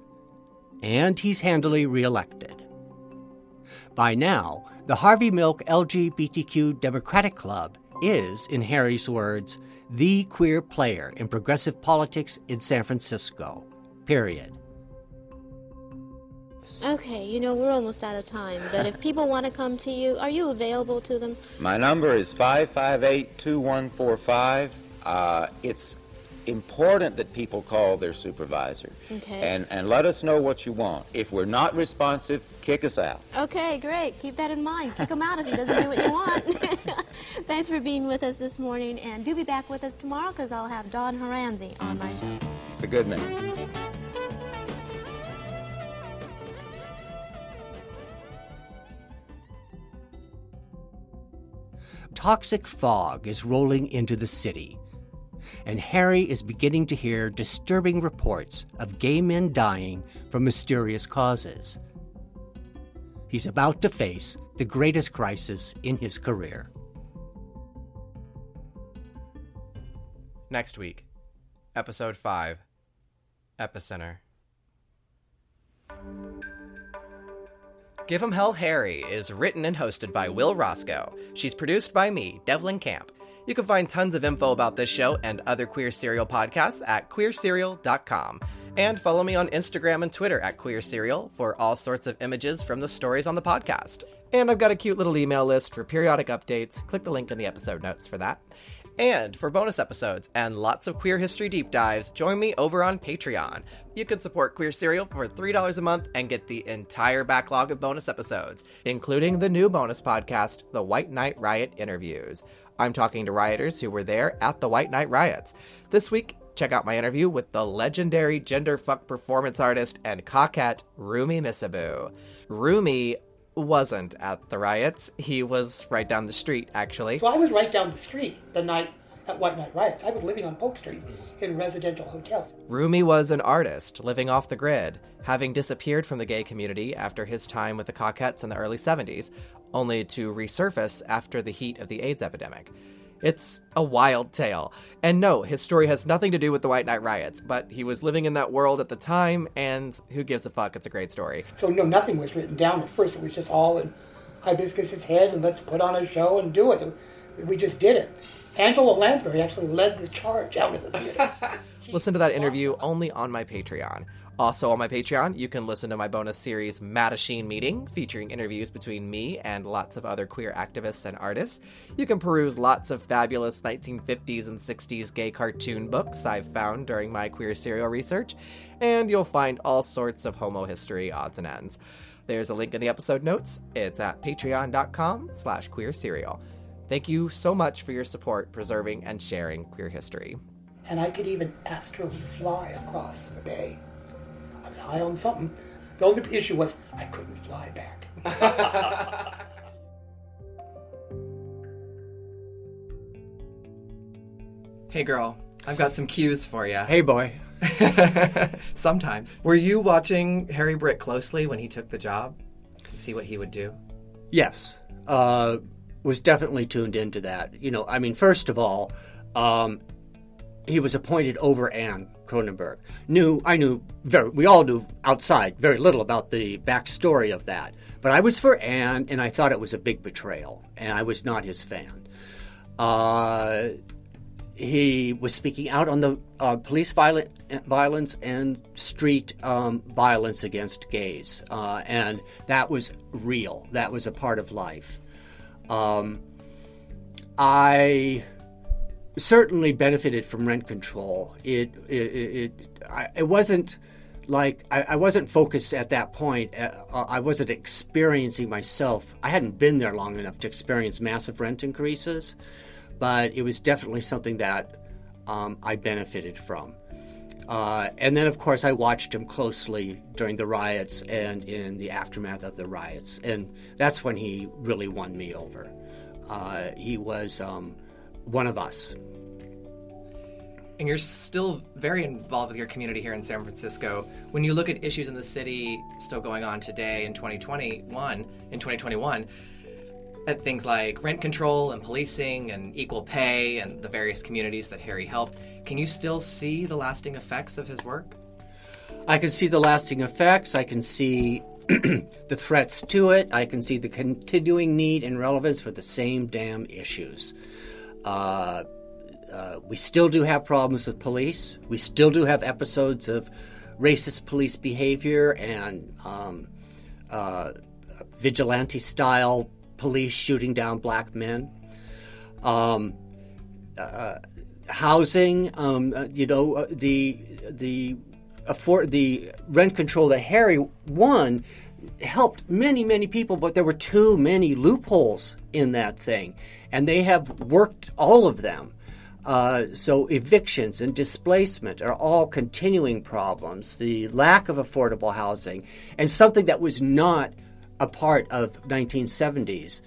[0.81, 2.65] and he's handily reelected.
[3.93, 9.57] By now, the Harvey Milk LGBTQ Democratic Club is, in Harry's words,
[9.91, 13.63] the queer player in progressive politics in San Francisco.
[14.05, 14.57] Period.
[16.83, 19.91] Okay, you know, we're almost out of time, but if people want to come to
[19.91, 21.37] you, are you available to them?
[21.59, 24.73] My number is 558 2145.
[25.05, 25.97] Uh, it's
[26.47, 29.41] important that people call their supervisor Okay.
[29.41, 31.03] and, and let us know what you want.
[31.13, 33.19] If we're not responsive, kick us out.
[33.35, 34.19] Okay, great.
[34.19, 34.95] Keep that in mind.
[34.95, 36.43] Kick him out if he doesn't do what you want.
[37.47, 40.51] Thanks for being with us this morning, and do be back with us tomorrow because
[40.51, 42.27] I'll have Don Haranzi on my show.
[42.69, 43.19] It's a good man.
[52.15, 54.79] Toxic fog is rolling into the city,
[55.65, 61.77] and Harry is beginning to hear disturbing reports of gay men dying from mysterious causes.
[63.27, 66.71] He's about to face the greatest crisis in his career.
[70.49, 71.05] Next week,
[71.75, 72.59] Episode 5
[73.59, 74.19] Epicenter.
[78.07, 81.11] Give 'em Hell Harry is written and hosted by Will Roscoe.
[81.33, 83.11] She's produced by me, Devlyn Camp.
[83.47, 87.09] You can find tons of info about this show and other Queer Serial podcasts at
[87.09, 88.41] queerserial.com.
[88.77, 92.61] And follow me on Instagram and Twitter at Queer Serial for all sorts of images
[92.61, 94.03] from the stories on the podcast.
[94.33, 96.85] And I've got a cute little email list for periodic updates.
[96.87, 98.39] Click the link in the episode notes for that.
[98.97, 102.97] And for bonus episodes and lots of queer history deep dives, join me over on
[102.97, 103.63] Patreon.
[103.93, 107.81] You can support Queer Serial for $3 a month and get the entire backlog of
[107.81, 112.45] bonus episodes, including the new bonus podcast, The White Night Riot Interviews.
[112.79, 115.53] I'm talking to rioters who were there at the White Night Riots.
[115.89, 121.41] This week, check out my interview with the legendary genderfuck performance artist and coquette Rumi
[121.41, 122.11] Missabu.
[122.47, 123.17] Rumi
[123.55, 125.11] wasn't at the riots.
[125.17, 127.17] He was right down the street, actually.
[127.17, 128.93] So I was right down the street the night
[129.27, 130.03] at White Night Riots.
[130.03, 131.01] I was living on Polk Street
[131.41, 132.53] in residential hotels.
[132.67, 137.25] Rumi was an artist living off the grid, having disappeared from the gay community after
[137.25, 139.31] his time with the Cockettes in the early 70s,
[139.73, 142.71] only to resurface after the heat of the AIDS epidemic.
[143.25, 144.71] It's a wild tale.
[145.01, 147.83] And no, his story has nothing to do with the White Night riots, but he
[147.83, 150.75] was living in that world at the time, and who gives a fuck?
[150.75, 151.43] It's a great story.
[151.55, 153.15] So no, nothing was written down at first.
[153.15, 153.91] It was just all in
[154.41, 156.95] Hibiscus's head, and let's put on a show and do it.
[157.43, 158.11] We just did it.
[158.57, 161.31] Angela Lansbury actually led the charge out of the theater.
[161.91, 164.05] Listen to that interview only on my Patreon.
[164.37, 168.69] Also on my Patreon, you can listen to my bonus series Mattachine Meeting, featuring interviews
[168.69, 171.61] between me and lots of other queer activists and artists.
[171.95, 177.13] You can peruse lots of fabulous 1950s and 60s gay cartoon books I've found during
[177.13, 178.35] my queer serial research,
[178.81, 181.79] and you'll find all sorts of homo history odds and ends.
[182.27, 183.61] There's a link in the episode notes.
[183.73, 186.41] It's at patreon.com slash queer serial.
[186.89, 190.35] Thank you so much for your support preserving and sharing queer history.
[190.89, 193.79] And I could even astrally fly across the bay.
[194.85, 195.55] I was high on something.
[195.97, 198.07] The only issue was I couldn't fly back.
[204.89, 206.77] Hey girl, I've got some cues for you.
[206.77, 207.33] Hey boy.
[208.75, 209.35] Sometimes.
[209.43, 212.39] Were you watching Harry Britt closely when he took the job
[212.81, 213.73] to see what he would do?
[214.31, 214.77] Yes.
[215.05, 215.57] Uh,
[216.03, 217.61] was definitely tuned into that.
[217.61, 218.93] You know, I mean, first of all,
[219.35, 219.81] um,
[220.65, 222.77] he was appointed over Anne Kronenberg.
[223.07, 227.73] Knew I knew very we all knew outside very little about the backstory of that.
[228.01, 231.01] But I was for Anne, and I thought it was a big betrayal, and I
[231.01, 232.07] was not his fan.
[232.77, 233.69] Uh,
[234.55, 237.29] he was speaking out on the uh, police violent,
[237.65, 243.67] violence and street um, violence against gays, uh, and that was real.
[243.71, 244.99] That was a part of life.
[245.69, 246.21] Um,
[247.37, 248.23] I
[249.17, 251.35] certainly benefited from rent control.
[251.43, 252.79] It it it,
[253.15, 253.77] it wasn't
[254.27, 256.53] like I, I, wasn't focused at that point.
[256.55, 259.13] Uh, I wasn't experiencing myself.
[259.21, 262.35] I hadn't been there long enough to experience massive rent increases,
[262.99, 264.75] but it was definitely something that
[265.27, 266.73] um, I benefited from.
[267.47, 271.91] Uh, and then, of course, I watched him closely during the riots and in the
[271.91, 275.69] aftermath of the riots, and that's when he really won me over.
[276.27, 277.75] Uh, he was um,
[278.25, 278.95] one of us.
[280.77, 284.09] And you're still very involved with your community here in San Francisco.
[284.31, 288.59] When you look at issues in the city still going on today in 2021, in
[288.59, 289.25] 2021,
[290.27, 294.79] at things like rent control and policing and equal pay and the various communities that
[294.79, 298.15] Harry helped, can you still see the lasting effects of his work?
[299.07, 300.55] I can see the lasting effects.
[300.55, 303.29] I can see the threats to it.
[303.31, 307.33] I can see the continuing need and relevance for the same damn issues.
[308.05, 308.63] Uh,
[309.33, 311.57] uh, we still do have problems with police.
[311.67, 313.29] We still do have episodes of
[313.79, 316.47] racist police behavior and um,
[317.11, 317.53] uh,
[318.19, 321.49] vigilante style police shooting down black men.
[322.43, 322.93] Um,
[323.77, 324.19] uh,
[324.67, 327.97] housing, um, uh, you know, the the
[328.47, 331.43] afford the rent control that Harry won
[332.01, 336.35] helped many many people, but there were too many loopholes in that thing,
[336.75, 338.73] and they have worked all of them.
[339.25, 343.77] Uh, so evictions and displacement are all continuing problems.
[343.77, 345.65] The lack of affordable housing
[345.97, 347.31] and something that was not
[347.79, 349.79] a part of 1970s,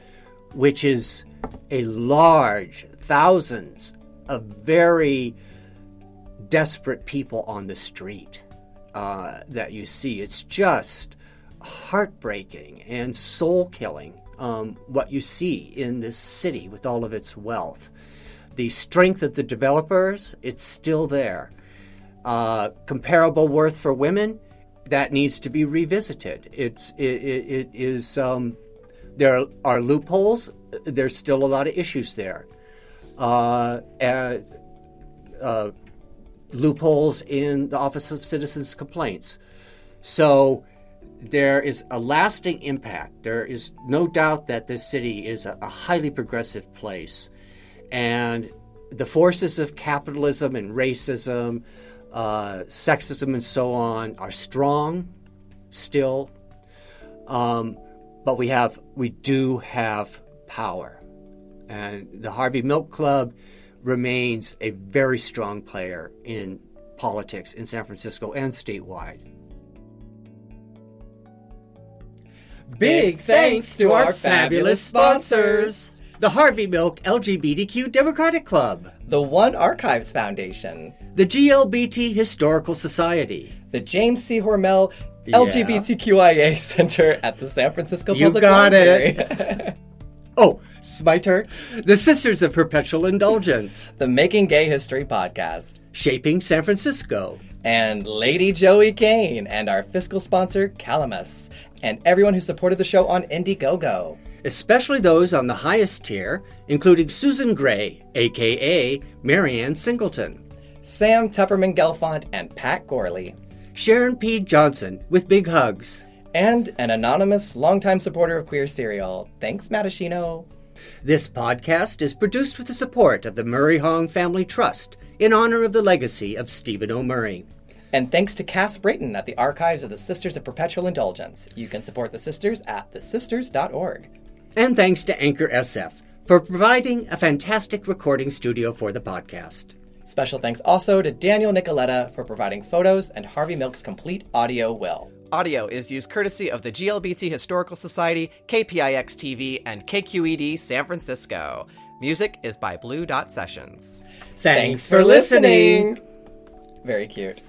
[0.54, 1.24] which is
[1.70, 3.92] a large thousands
[4.26, 5.36] of very
[6.48, 8.42] desperate people on the street
[8.94, 10.22] uh, that you see.
[10.22, 11.16] It's just
[11.60, 17.36] heartbreaking and soul killing um, what you see in this city with all of its
[17.36, 17.90] wealth.
[18.56, 21.50] The strength of the developers, it's still there.
[22.24, 24.38] Uh, comparable worth for women,
[24.86, 26.48] that needs to be revisited.
[26.52, 28.56] It's it, it, it is um,
[29.16, 30.50] there are loopholes.
[30.84, 32.46] There's still a lot of issues there.
[33.18, 34.38] Uh, uh,
[35.42, 35.70] uh,
[36.52, 39.38] loopholes in the Office of Citizens Complaints.
[40.02, 40.64] So
[41.20, 43.22] there is a lasting impact.
[43.22, 47.28] There is no doubt that this city is a, a highly progressive place,
[47.90, 48.50] and
[48.90, 51.62] the forces of capitalism and racism,
[52.12, 55.08] uh, sexism, and so on are strong
[55.70, 56.30] still.
[57.26, 57.76] Um,
[58.24, 61.02] but we have we do have power,
[61.68, 63.34] and the Harvey Milk Club
[63.82, 66.58] remains a very strong player in
[66.96, 69.37] politics in San Francisco and statewide.
[72.78, 75.90] Big thanks to our fabulous sponsors
[76.20, 83.78] the Harvey Milk LGBTQ Democratic Club, the One Archives Foundation, the GLBT Historical Society, the
[83.78, 84.40] James C.
[84.40, 84.92] Hormel
[85.26, 85.38] Yeah.
[85.38, 89.06] LGBTQIA Center at the San Francisco You Public got Library.
[89.16, 89.76] it.
[90.36, 91.46] oh, it's my turn.
[91.84, 98.50] The Sisters of Perpetual Indulgence, the Making Gay History podcast, Shaping San Francisco, and Lady
[98.52, 101.50] Joey Kane, and our fiscal sponsor, Calamus,
[101.82, 104.18] and everyone who supported the show on Indiegogo.
[104.44, 110.44] especially those on the highest tier, including Susan Gray, aka Marianne Singleton,
[110.80, 113.34] Sam Tepperman Gelfont, and Pat Gorley.
[113.74, 114.40] Sharon P.
[114.40, 119.28] Johnson with big hugs, and an anonymous longtime supporter of Queer Serial.
[119.40, 120.44] Thanks, Matashino.
[121.02, 125.64] This podcast is produced with the support of the Murray Hong Family Trust in honor
[125.64, 127.02] of the legacy of Stephen O.
[127.92, 128.00] Murray.
[128.00, 131.48] And thanks to Cass Brayton at the Archives of the Sisters of Perpetual Indulgence.
[131.54, 134.08] You can support the Sisters at thesisters.org.
[134.56, 135.92] And thanks to Anchor SF
[136.26, 139.74] for providing a fantastic recording studio for the podcast.
[140.04, 145.10] Special thanks also to Daniel Nicoletta for providing photos and Harvey Milk's complete audio will.
[145.30, 151.66] Audio is used courtesy of the GLBT Historical Society, KPIX TV, and KQED San Francisco.
[152.00, 154.02] Music is by Blue Dot Sessions.
[154.38, 156.00] Thanks for listening.
[156.84, 157.42] Very cute.